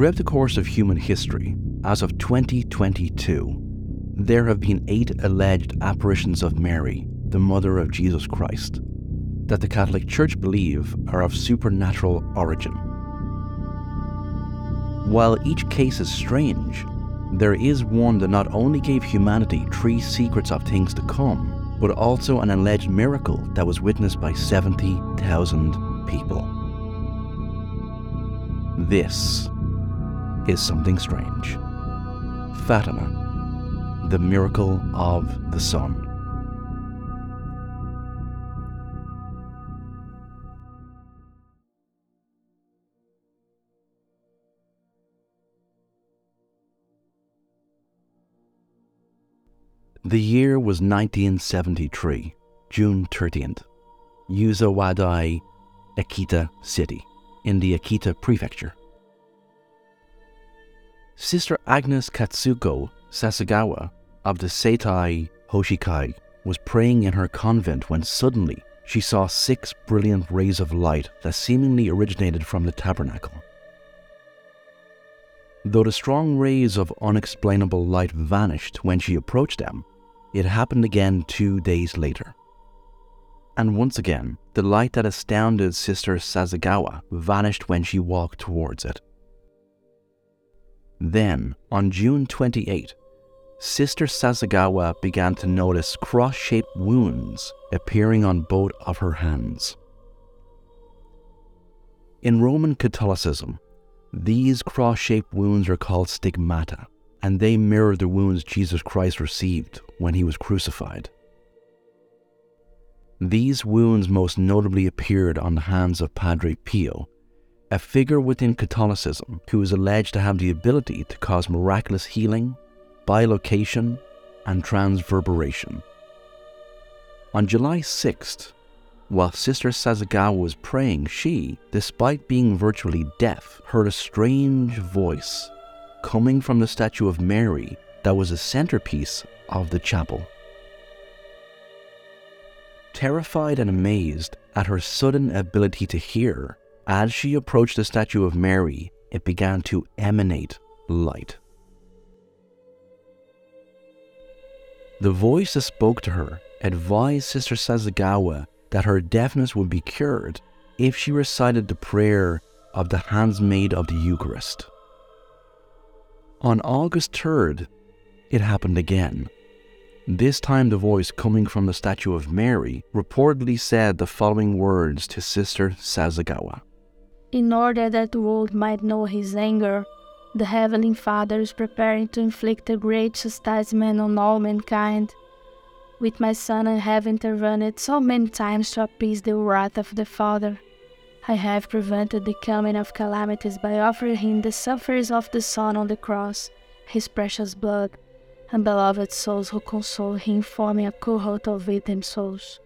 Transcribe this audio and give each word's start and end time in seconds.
Throughout 0.00 0.16
the 0.16 0.24
course 0.24 0.56
of 0.56 0.66
human 0.66 0.96
history, 0.96 1.54
as 1.84 2.00
of 2.00 2.16
2022, 2.16 3.54
there 4.16 4.46
have 4.46 4.58
been 4.58 4.82
eight 4.88 5.10
alleged 5.22 5.74
apparitions 5.82 6.42
of 6.42 6.58
Mary, 6.58 7.06
the 7.26 7.38
mother 7.38 7.76
of 7.76 7.90
Jesus 7.90 8.26
Christ, 8.26 8.80
that 9.44 9.60
the 9.60 9.68
Catholic 9.68 10.08
Church 10.08 10.40
believe 10.40 10.96
are 11.08 11.20
of 11.20 11.36
supernatural 11.36 12.24
origin. 12.34 12.72
While 15.12 15.36
each 15.46 15.68
case 15.68 16.00
is 16.00 16.10
strange, 16.10 16.86
there 17.34 17.52
is 17.52 17.84
one 17.84 18.16
that 18.20 18.28
not 18.28 18.50
only 18.54 18.80
gave 18.80 19.02
humanity 19.02 19.66
three 19.70 20.00
secrets 20.00 20.50
of 20.50 20.62
things 20.62 20.94
to 20.94 21.02
come, 21.02 21.76
but 21.78 21.90
also 21.90 22.40
an 22.40 22.48
alleged 22.48 22.88
miracle 22.88 23.36
that 23.52 23.66
was 23.66 23.82
witnessed 23.82 24.18
by 24.18 24.32
70,000 24.32 26.06
people. 26.06 26.40
This 28.78 29.50
is 30.50 30.60
something 30.60 30.98
strange. 30.98 31.58
Fatima 32.66 33.20
the 34.10 34.18
miracle 34.18 34.80
of 34.92 35.52
the 35.52 35.60
sun. 35.60 35.94
The 50.04 50.20
year 50.20 50.58
was 50.58 50.80
1973, 50.80 52.34
June 52.68 53.06
30th, 53.06 53.62
Yuzawadai, 54.28 55.40
Akita 55.98 56.48
City, 56.62 57.04
in 57.44 57.60
the 57.60 57.78
Akita 57.78 58.20
Prefecture. 58.20 58.74
Sister 61.22 61.58
Agnes 61.66 62.08
Katsuko 62.08 62.90
Sasagawa 63.10 63.90
of 64.24 64.38
the 64.38 64.46
Seitai 64.46 65.28
Hoshikai 65.50 66.14
was 66.46 66.56
praying 66.64 67.02
in 67.02 67.12
her 67.12 67.28
convent 67.28 67.90
when 67.90 68.02
suddenly 68.02 68.64
she 68.86 69.02
saw 69.02 69.26
six 69.26 69.74
brilliant 69.86 70.24
rays 70.30 70.60
of 70.60 70.72
light 70.72 71.10
that 71.20 71.34
seemingly 71.34 71.90
originated 71.90 72.46
from 72.46 72.64
the 72.64 72.72
tabernacle. 72.72 73.34
Though 75.62 75.84
the 75.84 75.92
strong 75.92 76.38
rays 76.38 76.78
of 76.78 76.92
unexplainable 77.02 77.84
light 77.84 78.12
vanished 78.12 78.82
when 78.82 78.98
she 78.98 79.14
approached 79.14 79.58
them, 79.58 79.84
it 80.32 80.46
happened 80.46 80.86
again 80.86 81.24
two 81.28 81.60
days 81.60 81.98
later. 81.98 82.34
And 83.58 83.76
once 83.76 83.98
again, 83.98 84.38
the 84.54 84.62
light 84.62 84.94
that 84.94 85.04
astounded 85.04 85.74
Sister 85.74 86.16
Sasagawa 86.16 87.02
vanished 87.10 87.68
when 87.68 87.82
she 87.82 87.98
walked 87.98 88.38
towards 88.38 88.86
it. 88.86 89.02
Then, 91.00 91.56
on 91.72 91.90
June 91.90 92.26
28, 92.26 92.94
Sister 93.58 94.06
Sasagawa 94.06 95.00
began 95.00 95.34
to 95.36 95.46
notice 95.46 95.96
cross 95.96 96.34
shaped 96.34 96.68
wounds 96.76 97.52
appearing 97.72 98.24
on 98.24 98.42
both 98.42 98.72
of 98.80 98.98
her 98.98 99.12
hands. 99.12 99.76
In 102.22 102.42
Roman 102.42 102.74
Catholicism, 102.74 103.58
these 104.12 104.62
cross 104.62 104.98
shaped 104.98 105.32
wounds 105.32 105.68
are 105.68 105.76
called 105.76 106.08
stigmata, 106.08 106.86
and 107.22 107.40
they 107.40 107.56
mirror 107.56 107.96
the 107.96 108.08
wounds 108.08 108.44
Jesus 108.44 108.82
Christ 108.82 109.20
received 109.20 109.80
when 109.98 110.14
he 110.14 110.24
was 110.24 110.36
crucified. 110.36 111.08
These 113.20 113.64
wounds 113.64 114.08
most 114.08 114.38
notably 114.38 114.86
appeared 114.86 115.38
on 115.38 115.54
the 115.54 115.60
hands 115.62 116.00
of 116.00 116.14
Padre 116.14 116.56
Pio, 116.56 117.08
a 117.70 117.78
figure 117.78 118.20
within 118.20 118.54
Catholicism 118.54 119.40
who 119.50 119.62
is 119.62 119.72
alleged 119.72 120.12
to 120.14 120.20
have 120.20 120.38
the 120.38 120.50
ability 120.50 121.04
to 121.04 121.18
cause 121.18 121.48
miraculous 121.48 122.06
healing 122.06 122.56
bilocation, 123.10 123.98
and 124.46 124.62
transverberation. 124.62 125.82
On 127.34 127.44
July 127.44 127.80
6th, 127.80 128.52
while 129.08 129.32
Sister 129.32 129.70
Sasagawa 129.70 130.38
was 130.38 130.54
praying, 130.54 131.06
she, 131.06 131.58
despite 131.72 132.28
being 132.28 132.56
virtually 132.56 133.04
deaf, 133.18 133.60
heard 133.64 133.88
a 133.88 133.92
strange 133.92 134.78
voice 134.78 135.50
coming 136.04 136.40
from 136.40 136.60
the 136.60 136.68
statue 136.68 137.08
of 137.08 137.20
Mary 137.20 137.76
that 138.04 138.14
was 138.14 138.30
a 138.30 138.36
centerpiece 138.36 139.24
of 139.48 139.70
the 139.70 139.80
chapel. 139.80 140.24
Terrified 142.92 143.58
and 143.58 143.68
amazed 143.68 144.36
at 144.54 144.68
her 144.68 144.78
sudden 144.78 145.34
ability 145.34 145.86
to 145.86 145.98
hear, 145.98 146.56
as 146.90 147.14
she 147.14 147.34
approached 147.34 147.76
the 147.76 147.84
statue 147.84 148.24
of 148.24 148.34
Mary, 148.34 148.90
it 149.12 149.24
began 149.24 149.62
to 149.62 149.86
emanate 149.96 150.58
light. 150.88 151.38
The 155.00 155.12
voice 155.12 155.54
that 155.54 155.60
spoke 155.60 156.00
to 156.00 156.10
her 156.10 156.40
advised 156.60 157.26
Sister 157.26 157.54
Sasagawa 157.54 158.48
that 158.70 158.86
her 158.86 159.00
deafness 159.00 159.54
would 159.54 159.70
be 159.70 159.80
cured 159.80 160.40
if 160.78 160.96
she 160.96 161.12
recited 161.12 161.68
the 161.68 161.76
prayer 161.76 162.42
of 162.74 162.88
the 162.88 162.98
handsmaid 162.98 163.72
of 163.72 163.86
the 163.86 163.94
Eucharist. 163.94 164.66
On 166.40 166.60
August 166.62 167.12
3rd, 167.12 167.68
it 168.32 168.40
happened 168.40 168.78
again. 168.78 169.28
This 170.08 170.40
time, 170.40 170.70
the 170.70 170.76
voice 170.76 171.12
coming 171.12 171.46
from 171.46 171.66
the 171.66 171.72
statue 171.72 172.14
of 172.14 172.32
Mary 172.32 172.82
reportedly 172.92 173.60
said 173.60 173.98
the 173.98 174.08
following 174.08 174.58
words 174.58 175.06
to 175.06 175.20
Sister 175.20 175.70
Sasagawa 175.78 176.62
In 177.32 177.52
order 177.52 177.88
that 177.88 178.10
the 178.10 178.20
world 178.20 178.52
might 178.52 178.82
know 178.82 179.04
his 179.04 179.36
anger, 179.36 179.86
the 180.34 180.46
Heavenly 180.46 180.94
Father 180.94 181.40
is 181.40 181.52
preparing 181.52 182.08
to 182.08 182.20
inflict 182.20 182.68
a 182.70 182.76
great 182.76 183.14
chastisement 183.14 184.00
on 184.00 184.18
all 184.18 184.40
mankind. 184.40 185.14
With 186.00 186.18
my 186.18 186.32
Son, 186.32 186.66
I 186.66 186.76
have 186.78 187.06
intervened 187.06 187.78
so 187.78 188.00
many 188.00 188.28
times 188.28 188.72
to 188.72 188.82
appease 188.82 189.22
the 189.22 189.36
wrath 189.36 189.78
of 189.78 189.94
the 189.94 190.04
Father. 190.04 190.58
I 191.28 191.34
have 191.34 191.68
prevented 191.68 192.24
the 192.24 192.34
coming 192.42 192.74
of 192.74 192.94
calamities 192.94 193.58
by 193.58 193.78
offering 193.78 194.16
him 194.16 194.42
the 194.42 194.50
sufferings 194.50 195.12
of 195.12 195.30
the 195.30 195.42
Son 195.42 195.76
on 195.76 195.86
the 195.86 195.96
cross, 195.96 196.50
his 196.88 197.06
precious 197.06 197.54
blood, 197.54 197.92
and 198.50 198.64
beloved 198.64 199.12
souls 199.12 199.50
who 199.50 199.60
console 199.60 200.14
him, 200.14 200.42
forming 200.42 200.86
a 200.86 200.92
cohort 200.92 201.46
of 201.46 201.62
victim 201.62 202.02
souls. 202.02 202.58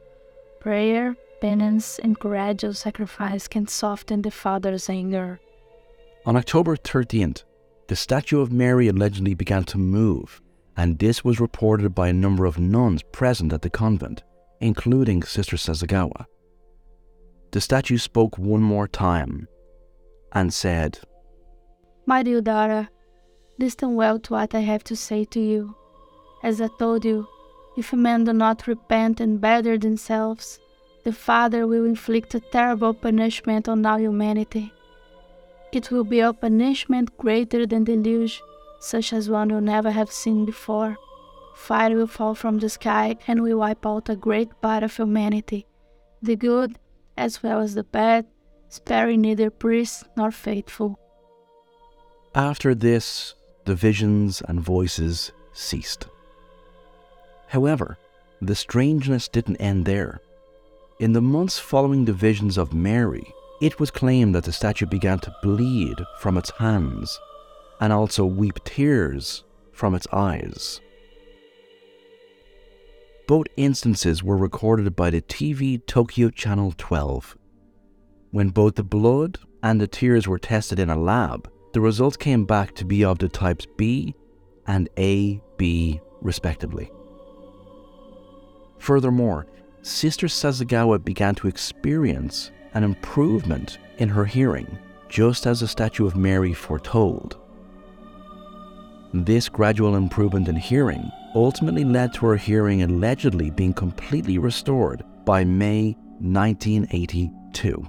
Prayer, 0.59 1.17
penance, 1.45 1.99
and 1.99 2.19
courageous 2.19 2.79
sacrifice 2.79 3.47
can 3.47 3.67
soften 3.67 4.23
the 4.23 4.31
Father's 4.31 4.89
anger. 4.89 5.39
On 6.25 6.37
October 6.37 6.75
13th, 6.75 7.45
the 7.87 7.97
statue 7.97 8.41
of 8.41 8.51
Mary 8.51 8.89
allegedly 8.89 9.35
began 9.35 9.63
to 9.65 9.77
move, 9.77 10.41
and 10.75 10.99
this 10.99 11.23
was 11.23 11.41
reported 11.41 11.95
by 11.95 12.09
a 12.09 12.15
number 12.25 12.47
of 12.47 12.59
nuns 12.59 13.03
present 13.13 13.53
at 13.53 13.61
the 13.61 13.69
convent, 13.69 14.23
including 14.61 15.23
Sister 15.23 15.57
Sasagawa. 15.57 16.25
The 17.51 17.61
statue 17.61 17.99
spoke 17.99 18.39
one 18.39 18.63
more 18.63 18.89
time 18.89 19.47
and 20.33 20.51
said, 20.51 20.99
My 22.07 22.23
dear 22.23 22.41
daughter, 22.41 22.89
listen 23.59 23.97
well 23.97 24.19
to 24.21 24.33
what 24.33 24.55
I 24.55 24.61
have 24.61 24.85
to 24.85 24.97
say 24.97 25.27
to 25.27 25.41
you. 25.41 25.75
As 26.43 26.63
I 26.63 26.69
told 26.79 27.05
you, 27.05 27.29
if 27.77 27.93
men 27.93 28.25
do 28.25 28.33
not 28.33 28.67
repent 28.67 29.21
and 29.21 29.43
better 29.43 29.77
themselves, 29.77 30.59
the 31.05 31.13
Father 31.13 31.67
will 31.67 31.85
inflict 31.85 32.35
a 32.35 32.41
terrible 32.41 32.95
punishment 32.95 33.69
on 33.69 33.85
all 33.87 33.99
humanity. 33.99 34.73
It 35.73 35.91
will 35.91 36.05
be 36.05 36.21
a 36.21 36.33
punishment 36.33 37.17
greater 37.19 37.67
than 37.67 37.85
the 37.85 37.97
deluge, 37.97 38.43
such 38.81 39.13
as 39.13 39.29
one 39.29 39.49
will 39.53 39.61
never 39.61 39.91
have 39.91 40.11
seen 40.11 40.45
before. 40.45 40.97
Fire 41.55 41.95
will 41.95 42.07
fall 42.07 42.35
from 42.35 42.59
the 42.59 42.69
sky 42.69 43.17
and 43.27 43.43
will 43.43 43.59
wipe 43.59 43.87
out 43.87 44.09
a 44.09 44.17
great 44.17 44.51
part 44.61 44.83
of 44.83 44.97
humanity, 44.97 45.67
the 46.23 46.37
good 46.37 46.79
as 47.17 47.43
well 47.43 47.61
as 47.61 47.75
the 47.75 47.85
bad, 47.85 48.27
sparing 48.69 49.21
neither 49.21 49.51
priest 49.51 50.05
nor 50.17 50.31
faithful. 50.31 50.99
After 52.35 52.75
this, 52.75 53.35
the 53.65 53.75
visions 53.75 54.43
and 54.49 54.61
voices 54.61 55.33
ceased. 55.53 56.07
However, 57.49 57.99
the 58.41 58.55
strangeness 58.55 59.29
didn't 59.29 59.57
end 59.57 59.85
there. 59.85 60.21
In 61.01 61.13
the 61.13 61.21
months 61.21 61.59
following 61.59 62.05
the 62.05 62.13
visions 62.13 62.57
of 62.57 62.73
Mary, 62.73 63.35
it 63.61 63.81
was 63.81 63.91
claimed 63.91 64.33
that 64.35 64.45
the 64.45 64.53
statue 64.53 64.87
began 64.87 65.19
to 65.21 65.35
bleed 65.43 65.97
from 66.19 66.39
its 66.39 66.51
hands 66.51 67.19
and 67.81 67.93
also 67.93 68.25
weep 68.25 68.63
tears 68.65 69.43
from 69.73 69.97
its 69.97 70.07
eyes. 70.13 70.81
Both 73.27 73.47
instances 73.57 74.23
were 74.23 74.37
recorded 74.37 74.95
by 74.95 75.11
the 75.11 75.21
TV 75.21 75.85
Tokyo 75.85 76.31
Channel 76.31 76.75
12. 76.79 77.37
When 78.31 78.51
both 78.51 78.77
the 78.77 78.85
blood 78.85 79.39
and 79.65 79.81
the 79.81 79.89
tears 79.89 80.29
were 80.29 80.39
tested 80.39 80.79
in 80.79 80.91
a 80.91 80.97
lab, 80.97 81.51
the 81.73 81.81
results 81.81 82.17
came 82.17 82.45
back 82.45 82.73
to 82.77 82.85
be 82.85 83.05
of 83.05 83.19
the 83.19 83.29
types 83.29 83.67
B 83.77 84.15
and 84.69 84.89
AB, 84.97 86.01
respectively. 86.21 86.93
Furthermore, 88.79 89.47
Sister 89.85 90.29
Sasagawa 90.29 91.05
began 91.05 91.35
to 91.35 91.47
experience 91.47 92.51
an 92.73 92.85
improvement 92.85 93.77
in 93.99 94.09
her 94.09 94.25
hearing 94.25 94.79
just 95.11 95.47
as 95.47 95.61
the 95.61 95.69
statue 95.69 96.07
of 96.07 96.17
Mary 96.17 96.55
foretold. 96.55 97.37
This 99.13 99.51
gradual 99.51 99.95
improvement 99.95 100.49
in 100.49 100.57
hearing 100.57 101.13
ultimately 101.35 101.85
led 101.85 102.15
to 102.15 102.25
her 102.25 102.37
hearing 102.37 102.83
allegedly 102.83 103.51
being 103.51 103.75
completely 103.75 104.39
restored 104.39 105.05
by 105.27 105.45
May 105.45 105.95
1982. 106.19 107.87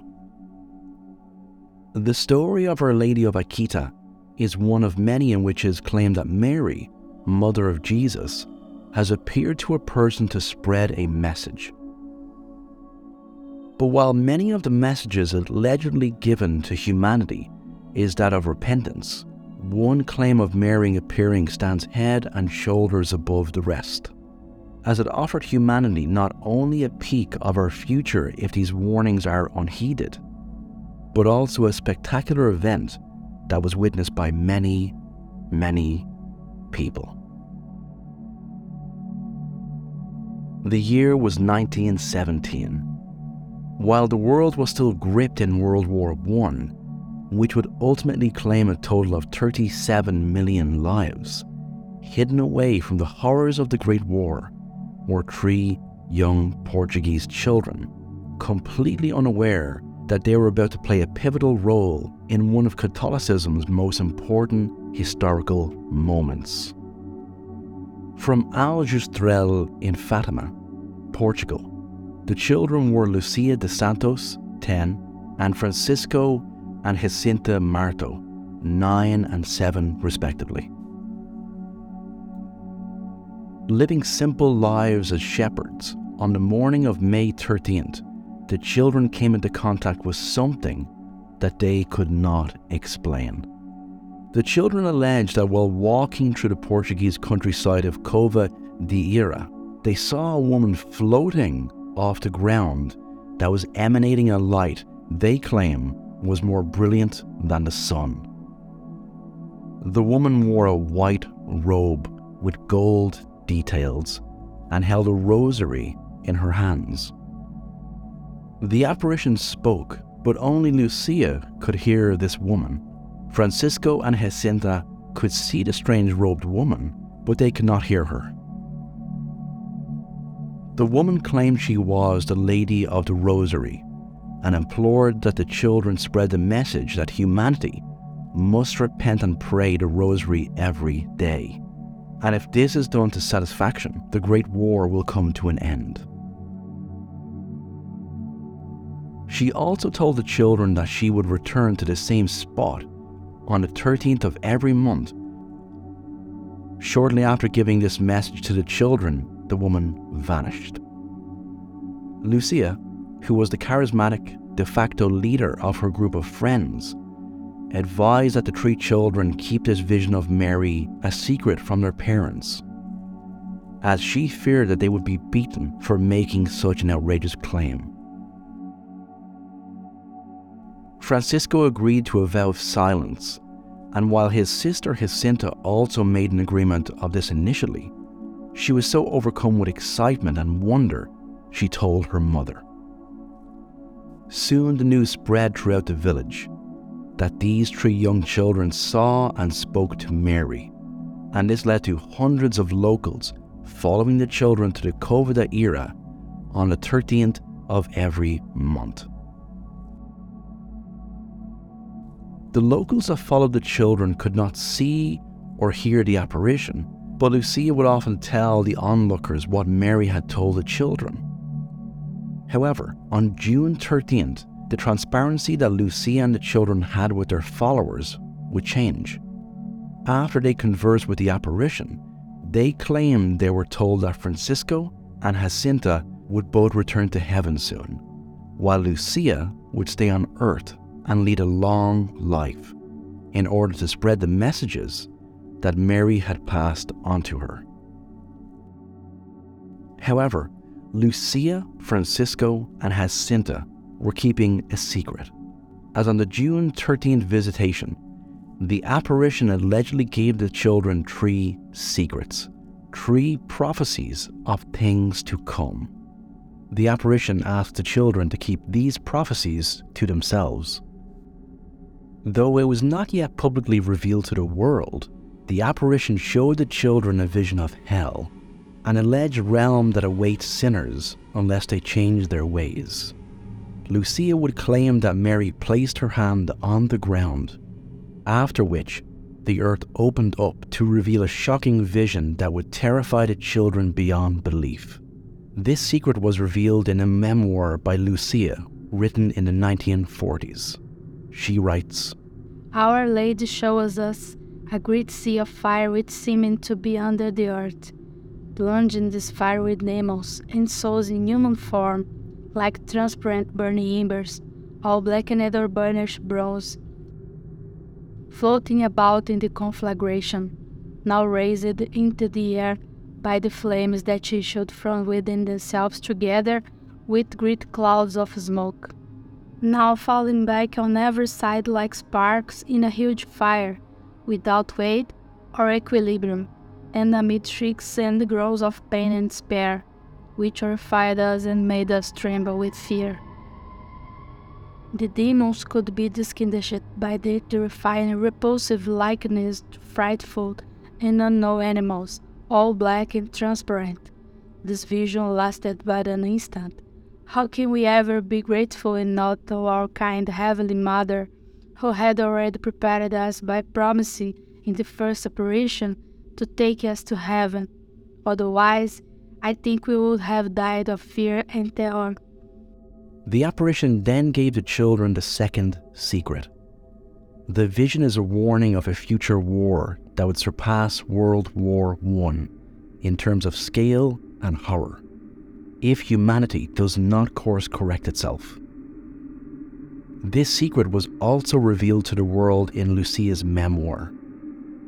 The 1.94 2.13
story 2.13 2.65
of 2.65 2.81
Our 2.81 2.94
Lady 2.94 3.24
of 3.24 3.36
Akita 3.36 3.94
is 4.38 4.57
one 4.57 4.83
of 4.83 5.00
many 5.00 5.31
in 5.31 5.44
which 5.44 5.63
it 5.63 5.69
is 5.69 5.80
claimed 5.80 6.18
that 6.18 6.27
Mary, 6.27 6.89
Mother 7.25 7.69
of 7.69 7.81
Jesus, 7.81 8.48
has 8.94 9.12
appeared 9.12 9.57
to 9.59 9.75
a 9.75 9.80
person 9.80 10.27
to 10.27 10.41
spread 10.41 10.94
a 11.00 11.07
message. 11.07 11.71
But 13.77 13.88
while 13.88 14.13
many 14.13 14.51
of 14.51 14.63
the 14.63 14.69
messages 14.69 15.33
allegedly 15.33 16.12
given 16.12 16.62
to 16.63 16.75
humanity 16.75 17.50
is 17.94 18.16
that 18.16 18.33
of 18.33 18.48
repentance, 18.48 19.25
one 19.60 20.04
claim 20.04 20.39
of 20.39 20.56
Mary 20.56 20.95
appearing 20.95 21.48
stands 21.48 21.86
head 21.86 22.27
and 22.33 22.51
shoulders 22.51 23.12
above 23.12 23.51
the 23.51 23.62
rest, 23.62 24.12
as 24.86 25.00
it 25.00 25.07
offered 25.10 25.44
humanity 25.44 26.06
not 26.06 26.36
only 26.42 26.83
a 26.83 26.89
peek 26.89 27.36
of 27.42 27.57
our 27.57 27.69
future 27.69 28.33
if 28.38 28.51
these 28.51 28.74
warnings 28.74 29.25
are 29.25 29.51
unheeded, 29.56 30.18
but 31.13 31.27
also 31.27 31.66
a 31.66 31.74
spectacular 31.74 32.50
event 32.50 32.98
that 33.48 33.62
was 33.62 33.75
witnessed 33.75 34.16
by 34.16 34.31
many, 34.31 34.94
many 35.51 36.06
people. 36.72 37.18
The 40.66 40.81
year 40.81 41.16
was 41.16 41.39
1917. 41.39 42.94
While 43.77 44.07
the 44.07 44.18
world 44.18 44.56
was 44.56 44.69
still 44.69 44.94
gripped 44.94 45.42
in 45.42 45.60
World 45.60 45.86
War 45.88 46.13
I, 46.13 46.50
which 47.30 47.56
would 47.56 47.68
ultimately 47.81 48.30
claim 48.30 48.69
a 48.69 48.75
total 48.77 49.16
of 49.16 49.25
37 49.25 50.31
million 50.31 50.81
lives, 50.81 51.44
hidden 52.01 52.39
away 52.39 52.80
from 52.80 52.98
the 52.98 53.06
horrors 53.06 53.60
of 53.60 53.69
the 53.69 53.77
Great 53.77 54.04
War 54.04 54.51
were 55.07 55.24
three 55.24 55.77
young 56.10 56.54
Portuguese 56.63 57.27
children, 57.27 57.92
completely 58.39 59.12
unaware 59.12 59.81
that 60.07 60.24
they 60.24 60.38
were 60.38 60.48
about 60.48 60.72
to 60.72 60.77
play 60.80 61.01
a 61.01 61.07
pivotal 61.07 61.57
role 61.57 62.13
in 62.30 62.54
one 62.54 62.66
of 62.66 62.77
Catholicism's 62.77 63.68
most 63.68 64.00
important 64.00 64.95
historical 64.95 65.72
moments. 65.92 66.74
From 68.18 68.50
Aljustrel 68.54 69.68
in 69.83 69.95
Fatima, 69.95 70.50
Portugal, 71.12 71.75
the 72.25 72.36
children 72.36 72.92
were 72.92 73.07
Lucia 73.07 73.56
de 73.56 73.68
Santos, 73.68 74.38
10, 74.62 75.36
and 75.39 75.57
Francisco 75.57 76.44
and 76.83 76.98
Jacinta 76.98 77.60
Marto, 77.60 78.19
9 78.63 79.25
and 79.25 79.45
7 79.45 80.00
respectively. 80.01 80.72
Living 83.68 84.04
simple 84.04 84.56
lives 84.56 85.12
as 85.12 85.22
shepherds, 85.22 85.95
on 86.18 86.33
the 86.33 86.39
morning 86.39 86.86
of 86.86 87.01
May 87.01 87.31
13th, 87.31 88.01
the 88.48 88.57
children 88.57 89.10
came 89.10 89.36
into 89.36 89.50
contact 89.50 90.06
with 90.06 90.16
something 90.16 90.88
that 91.39 91.60
they 91.60 91.83
could 91.86 92.10
not 92.10 92.56
explain. 92.69 93.45
The 94.33 94.44
children 94.44 94.86
alleged 94.86 95.36
that 95.36 95.48
while 95.48 95.69
walking 95.69 96.33
through 96.33 96.50
the 96.50 96.56
Portuguese 96.56 97.18
countryside 97.18 97.86
of 97.86 98.04
Cova 98.04 98.50
da 98.88 99.18
Iria, 99.18 99.50
they 99.83 99.95
saw 99.95 100.36
a 100.36 100.39
woman 100.42 100.75
floating 100.75 101.72
off 101.95 102.19
the 102.19 102.30
ground 102.30 102.95
that 103.39 103.51
was 103.51 103.65
emanating 103.75 104.30
a 104.30 104.39
light 104.39 104.83
they 105.12 105.38
claim 105.38 105.94
was 106.24 106.42
more 106.44 106.63
brilliant 106.63 107.24
than 107.47 107.63
the 107.63 107.71
sun. 107.71 108.27
The 109.86 110.03
woman 110.03 110.47
wore 110.47 110.65
a 110.65 110.75
white 110.75 111.25
robe 111.45 112.09
with 112.42 112.68
gold 112.68 113.25
details 113.45 114.21
and 114.71 114.83
held 114.83 115.07
a 115.07 115.13
rosary 115.13 115.95
in 116.24 116.36
her 116.36 116.51
hands. 116.51 117.13
The 118.62 118.86
apparition 118.86 119.38
spoke, 119.38 120.00
but 120.24 120.38
only 120.39 120.71
Lucia 120.71 121.48
could 121.59 121.75
hear 121.75 122.18
this 122.18 122.39
woman. 122.39 122.81
Francisco 123.31 124.01
and 124.01 124.15
Jacinta 124.15 124.86
could 125.13 125.31
see 125.31 125.62
the 125.62 125.74
strange 125.74 126.13
robed 126.13 126.45
woman, 126.45 126.95
but 127.24 127.38
they 127.38 127.51
could 127.51 127.65
not 127.65 127.83
hear 127.83 128.06
her. 128.06 128.33
The 130.75 130.86
woman 130.86 131.22
claimed 131.22 131.62
she 131.62 131.77
was 131.77 132.25
the 132.25 132.36
Lady 132.36 132.86
of 132.86 133.06
the 133.06 133.13
Rosary 133.13 133.81
and 134.44 134.54
implored 134.54 135.22
that 135.22 135.38
the 135.38 135.45
children 135.45 135.98
spread 135.98 136.30
the 136.30 136.38
message 136.38 136.95
that 136.98 137.10
humanity 137.10 137.81
must 138.33 138.81
repent 138.81 139.24
and 139.24 139.39
pray 139.39 139.77
the 139.77 139.88
Rosary 139.88 140.51
every 140.57 141.07
day. 141.16 141.62
And 142.24 142.36
if 142.36 142.51
this 142.51 142.75
is 142.75 142.89
done 142.89 143.10
to 143.12 143.22
satisfaction, 143.22 144.04
the 144.12 144.19
Great 144.19 144.48
War 144.50 144.89
will 144.89 145.04
come 145.04 145.31
to 145.33 145.48
an 145.48 145.60
end. 145.60 146.06
She 149.31 149.54
also 149.54 149.89
told 149.89 150.18
the 150.18 150.24
children 150.24 150.74
that 150.74 150.89
she 150.89 151.10
would 151.10 151.25
return 151.25 151.77
to 151.77 151.86
the 151.86 151.95
same 151.95 152.27
spot 152.27 152.83
on 153.48 153.62
the 153.62 153.68
13th 153.69 154.25
of 154.25 154.38
every 154.44 154.74
month. 154.74 155.13
Shortly 156.83 157.24
after 157.24 157.48
giving 157.48 157.80
this 157.80 158.00
message 158.01 158.42
to 158.42 158.54
the 158.54 158.63
children, 158.63 159.34
the 159.47 159.57
woman 159.57 159.97
vanished. 160.21 160.80
Lucia, 162.21 162.77
who 163.24 163.33
was 163.33 163.50
the 163.50 163.57
charismatic 163.57 164.38
de 164.56 164.65
facto 164.65 165.07
leader 165.07 165.59
of 165.62 165.77
her 165.77 165.89
group 165.89 166.15
of 166.15 166.25
friends, 166.25 166.95
advised 167.74 168.36
that 168.36 168.45
the 168.45 168.51
three 168.51 168.75
children 168.75 169.36
keep 169.36 169.65
this 169.65 169.80
vision 169.80 170.13
of 170.13 170.30
Mary 170.30 170.88
a 171.03 171.12
secret 171.12 171.59
from 171.59 171.81
their 171.81 171.92
parents, 171.92 172.63
as 173.83 174.01
she 174.01 174.27
feared 174.27 174.68
that 174.68 174.80
they 174.80 174.89
would 174.89 175.03
be 175.03 175.18
beaten 175.18 175.77
for 175.81 175.98
making 175.98 176.48
such 176.48 176.81
an 176.81 176.89
outrageous 176.89 177.36
claim. 177.36 177.91
Francisco 181.01 181.65
agreed 181.65 182.06
to 182.06 182.21
a 182.21 182.27
vow 182.27 182.50
of 182.50 182.59
silence, 182.59 183.39
and 183.94 184.09
while 184.09 184.30
his 184.30 184.50
sister 184.50 184.94
Jacinta 184.94 185.50
also 185.63 186.03
made 186.03 186.31
an 186.31 186.39
agreement 186.39 186.89
of 187.00 187.12
this 187.12 187.30
initially, 187.30 187.91
she 188.55 188.71
was 188.71 188.85
so 188.87 189.05
overcome 189.07 189.59
with 189.59 189.69
excitement 189.69 190.38
and 190.38 190.63
wonder, 190.63 191.09
she 191.51 191.67
told 191.67 192.05
her 192.05 192.19
mother. 192.19 192.63
Soon 194.29 194.77
the 194.77 194.83
news 194.83 195.12
spread 195.12 195.55
throughout 195.55 195.85
the 195.85 195.93
village 195.93 196.50
that 197.17 197.39
these 197.39 197.69
three 197.69 197.93
young 197.93 198.24
children 198.24 198.71
saw 198.71 199.31
and 199.35 199.53
spoke 199.53 199.97
to 200.00 200.12
Mary, 200.12 200.71
and 201.33 201.50
this 201.50 201.65
led 201.65 201.83
to 201.83 201.97
hundreds 201.97 202.57
of 202.57 202.71
locals 202.71 203.33
following 203.65 204.17
the 204.17 204.27
children 204.27 204.71
to 204.71 204.81
the 204.81 204.93
Cova 204.93 205.47
era 205.53 205.93
on 206.51 206.69
the 206.69 206.77
13th 206.77 207.39
of 207.69 207.88
every 207.95 208.41
month. 208.53 209.05
The 212.53 212.62
locals 212.62 213.07
that 213.07 213.17
followed 213.17 213.51
the 213.51 213.59
children 213.59 214.15
could 214.15 214.35
not 214.35 214.55
see 214.55 215.19
or 215.57 215.71
hear 215.71 216.05
the 216.05 216.17
apparition, 216.17 216.94
but 217.17 217.31
Lucia 217.31 217.74
would 217.74 217.86
often 217.86 218.19
tell 218.19 218.62
the 218.63 218.75
onlookers 218.75 219.48
what 219.48 219.67
Mary 219.67 220.07
had 220.07 220.29
told 220.29 220.55
the 220.55 220.63
children. 220.63 221.22
However, 222.50 222.95
on 223.12 223.36
June 223.36 223.75
13th, 223.75 224.45
the 224.69 224.77
transparency 224.77 225.55
that 225.55 225.72
Lucia 225.72 226.19
and 226.19 226.34
the 226.34 226.39
children 226.39 226.81
had 226.81 227.12
with 227.12 227.29
their 227.29 227.41
followers 227.41 228.17
would 228.50 228.65
change. 228.65 229.19
After 230.07 230.39
they 230.39 230.53
conversed 230.53 231.07
with 231.07 231.17
the 231.17 231.29
apparition, 231.29 232.01
they 232.50 232.74
claimed 232.74 233.39
they 233.39 233.50
were 233.50 233.65
told 233.65 234.01
that 234.01 234.17
Francisco 234.17 234.93
and 235.22 235.36
Jacinta 235.36 236.03
would 236.27 236.51
both 236.51 236.75
return 236.75 237.10
to 237.10 237.19
heaven 237.19 237.57
soon, 237.57 238.00
while 238.57 238.79
Lucia 238.79 239.51
would 239.74 239.89
stay 239.89 240.10
on 240.10 240.27
earth 240.39 240.75
and 241.05 241.24
lead 241.24 241.39
a 241.39 241.45
long 241.45 242.15
life 242.19 242.74
in 243.34 243.45
order 243.48 243.74
to 243.74 243.88
spread 243.88 244.19
the 244.19 244.27
messages 244.27 245.10
that 245.65 245.77
Mary 245.77 246.19
had 246.19 246.45
passed 246.45 246.91
on 247.03 247.24
to 247.24 247.39
her. 247.39 247.65
However, 250.00 250.51
Lucia, 250.93 251.65
Francisco, 251.79 252.69
and 252.81 252.93
Jacinta 252.93 253.65
were 253.98 254.12
keeping 254.12 254.63
a 254.72 254.77
secret, 254.77 255.31
as 255.95 256.07
on 256.07 256.17
the 256.17 256.25
June 256.27 256.72
13th 256.72 257.24
visitation, 257.24 257.95
the 258.62 258.84
apparition 258.84 259.50
allegedly 259.50 260.05
gave 260.05 260.38
the 260.38 260.51
children 260.51 261.03
three 261.03 261.57
secrets, 261.72 262.48
three 262.95 263.38
prophecies 263.48 264.29
of 264.45 264.63
things 264.72 265.24
to 265.24 265.36
come. 265.45 265.89
The 266.74 266.89
apparition 266.89 267.41
asked 267.43 267.74
the 267.74 267.81
children 267.81 268.29
to 268.29 268.38
keep 268.38 268.60
these 268.67 269.00
prophecies 269.00 269.81
to 269.95 270.05
themselves. 270.05 270.84
Though 272.24 272.60
it 272.60 272.65
was 272.65 272.84
not 272.84 273.15
yet 273.15 273.36
publicly 273.36 273.79
revealed 273.79 274.25
to 274.25 274.36
the 274.36 274.45
world, 274.45 275.10
the 275.47 275.61
apparition 275.61 276.17
showed 276.17 276.57
the 276.57 276.65
children 276.65 277.19
a 277.19 277.25
vision 277.25 277.59
of 277.59 277.75
hell, 277.85 278.31
an 278.85 278.97
alleged 278.97 279.39
realm 279.39 279.91
that 279.91 280.03
awaits 280.03 280.45
sinners 280.45 281.17
unless 281.33 281.65
they 281.65 281.79
change 281.79 282.27
their 282.27 282.45
ways. 282.45 283.13
Lucia 283.89 284.35
would 284.35 284.55
claim 284.55 284.99
that 285.01 285.15
Mary 285.15 285.51
placed 285.51 285.99
her 285.99 286.09
hand 286.09 286.51
on 286.61 286.87
the 286.87 286.97
ground, 286.97 287.59
after 288.25 288.63
which 288.63 289.03
the 289.43 289.61
earth 289.61 289.83
opened 289.95 290.39
up 290.39 290.69
to 290.71 290.85
reveal 290.85 291.21
a 291.21 291.27
shocking 291.27 291.85
vision 291.85 292.35
that 292.37 292.51
would 292.51 292.71
terrify 292.71 293.25
the 293.25 293.35
children 293.35 293.91
beyond 293.91 294.43
belief. 294.43 294.99
This 295.55 295.79
secret 295.79 296.17
was 296.17 296.39
revealed 296.39 296.89
in 296.89 296.99
a 296.99 297.05
memoir 297.05 297.77
by 297.77 297.95
Lucia 297.95 298.57
written 298.91 299.31
in 299.31 299.45
the 299.45 299.51
1940s. 299.51 300.79
She 301.31 301.59
writes 301.59 302.15
Our 302.73 303.07
Lady 303.07 303.45
shows 303.45 303.99
us 303.99 304.35
a 304.72 304.79
great 304.79 305.12
sea 305.12 305.38
of 305.38 305.50
fire 305.50 305.91
which 305.91 306.10
seeming 306.10 306.57
to 306.57 306.75
be 306.75 306.98
under 306.98 307.31
the 307.31 307.50
earth. 307.50 307.91
Plunging 308.55 309.10
this 309.10 309.31
fire 309.31 309.62
with 309.62 309.81
and 309.81 310.72
souls 310.72 311.10
in 311.10 311.27
human 311.27 311.55
form, 311.55 312.05
like 312.53 312.88
transparent 312.88 313.53
burning 313.53 314.00
embers, 314.00 314.41
all 314.84 315.01
blackened 315.01 315.55
or 315.55 315.67
burnished 315.67 316.22
bronze, 316.22 316.77
floating 318.31 318.84
about 318.84 319.29
in 319.29 319.39
the 319.39 319.50
conflagration, 319.50 320.57
now 321.03 321.25
raised 321.25 321.81
into 321.81 322.27
the 322.29 322.57
air 322.57 322.77
by 323.22 323.39
the 323.39 323.50
flames 323.50 324.03
that 324.03 324.31
issued 324.31 324.72
from 324.72 325.05
within 325.05 325.45
themselves 325.45 326.00
together 326.00 326.63
with 327.07 327.38
great 327.38 327.72
clouds 327.72 328.15
of 328.15 328.39
smoke, 328.39 328.93
now 329.62 329.95
falling 329.95 330.45
back 330.45 330.77
on 330.77 330.95
every 330.95 331.27
side 331.27 331.67
like 331.67 331.93
sparks 331.93 332.63
in 332.67 332.84
a 332.84 332.89
huge 332.89 333.25
fire, 333.25 333.79
without 334.25 334.77
weight 334.77 335.12
or 335.58 335.72
equilibrium, 335.72 336.48
and 336.94 337.13
amid 337.15 337.46
shrieks 337.46 337.98
and 337.98 338.27
growls 338.27 338.62
of 338.62 338.88
pain 338.89 339.12
and 339.12 339.29
despair, 339.29 339.84
which 340.36 340.60
horrified 340.60 341.20
us 341.20 341.46
and 341.46 341.67
made 341.67 341.91
us 341.91 342.12
tremble 342.12 342.58
with 342.58 342.75
fear. 342.75 343.20
The 344.94 345.08
demons 345.08 345.65
could 345.65 345.94
be 345.94 346.08
distinguished 346.10 346.82
by 346.98 347.17
their 347.17 347.41
terrifying, 347.41 348.15
repulsive 348.15 348.88
likeness 348.88 349.63
to 349.72 349.79
frightful 349.79 350.58
and 351.01 351.22
unknown 351.22 351.62
animals, 351.62 352.22
all 352.50 352.74
black 352.74 353.15
and 353.15 353.34
transparent. 353.34 354.12
This 354.63 354.86
vision 354.86 355.36
lasted 355.36 355.84
but 355.84 356.08
an 356.08 356.24
instant, 356.24 356.79
how 357.25 357.48
can 357.48 357.72
we 357.72 357.86
ever 357.86 358.22
be 358.22 358.41
grateful 358.41 358.96
enough 358.96 359.39
to 359.48 359.55
our 359.55 359.88
kind 359.88 360.29
Heavenly 360.29 360.75
Mother, 360.75 361.27
who 361.77 361.91
had 361.91 362.20
already 362.20 362.60
prepared 362.60 363.13
us 363.13 363.41
by 363.41 363.62
promising 363.62 364.34
in 364.63 364.74
the 364.74 364.84
first 364.84 365.25
apparition 365.25 365.96
to 366.38 366.46
take 366.46 366.84
us 366.84 367.03
to 367.03 367.15
heaven? 367.15 367.67
Otherwise, 368.25 369.01
I 369.41 369.53
think 369.53 369.88
we 369.88 369.98
would 369.98 370.22
have 370.22 370.55
died 370.55 370.89
of 370.89 371.01
fear 371.01 371.44
and 371.50 371.75
terror. 371.75 372.15
The 373.27 373.44
apparition 373.44 374.03
then 374.03 374.32
gave 374.32 374.53
the 374.53 374.62
children 374.62 375.13
the 375.13 375.22
second 375.22 375.79
secret. 375.94 376.48
The 377.48 377.67
vision 377.67 378.01
is 378.01 378.17
a 378.17 378.24
warning 378.24 378.75
of 378.75 378.88
a 378.88 378.96
future 378.96 379.39
war 379.39 380.00
that 380.15 380.25
would 380.25 380.38
surpass 380.38 381.03
World 381.03 381.51
War 381.55 381.98
I 382.03 382.48
in 383.01 383.17
terms 383.17 383.46
of 383.46 383.55
scale 383.55 384.20
and 384.41 384.58
horror 384.58 385.01
if 385.82 386.00
humanity 386.01 386.67
does 386.74 386.98
not 386.98 387.36
course 387.36 387.67
correct 387.67 388.08
itself. 388.08 388.58
This 390.32 390.50
secret 390.50 390.89
was 390.89 391.08
also 391.22 391.55
revealed 391.60 392.05
to 392.05 392.15
the 392.15 392.24
world 392.24 392.72
in 392.72 392.96
Lucia's 392.96 393.44
memoir. 393.44 394.12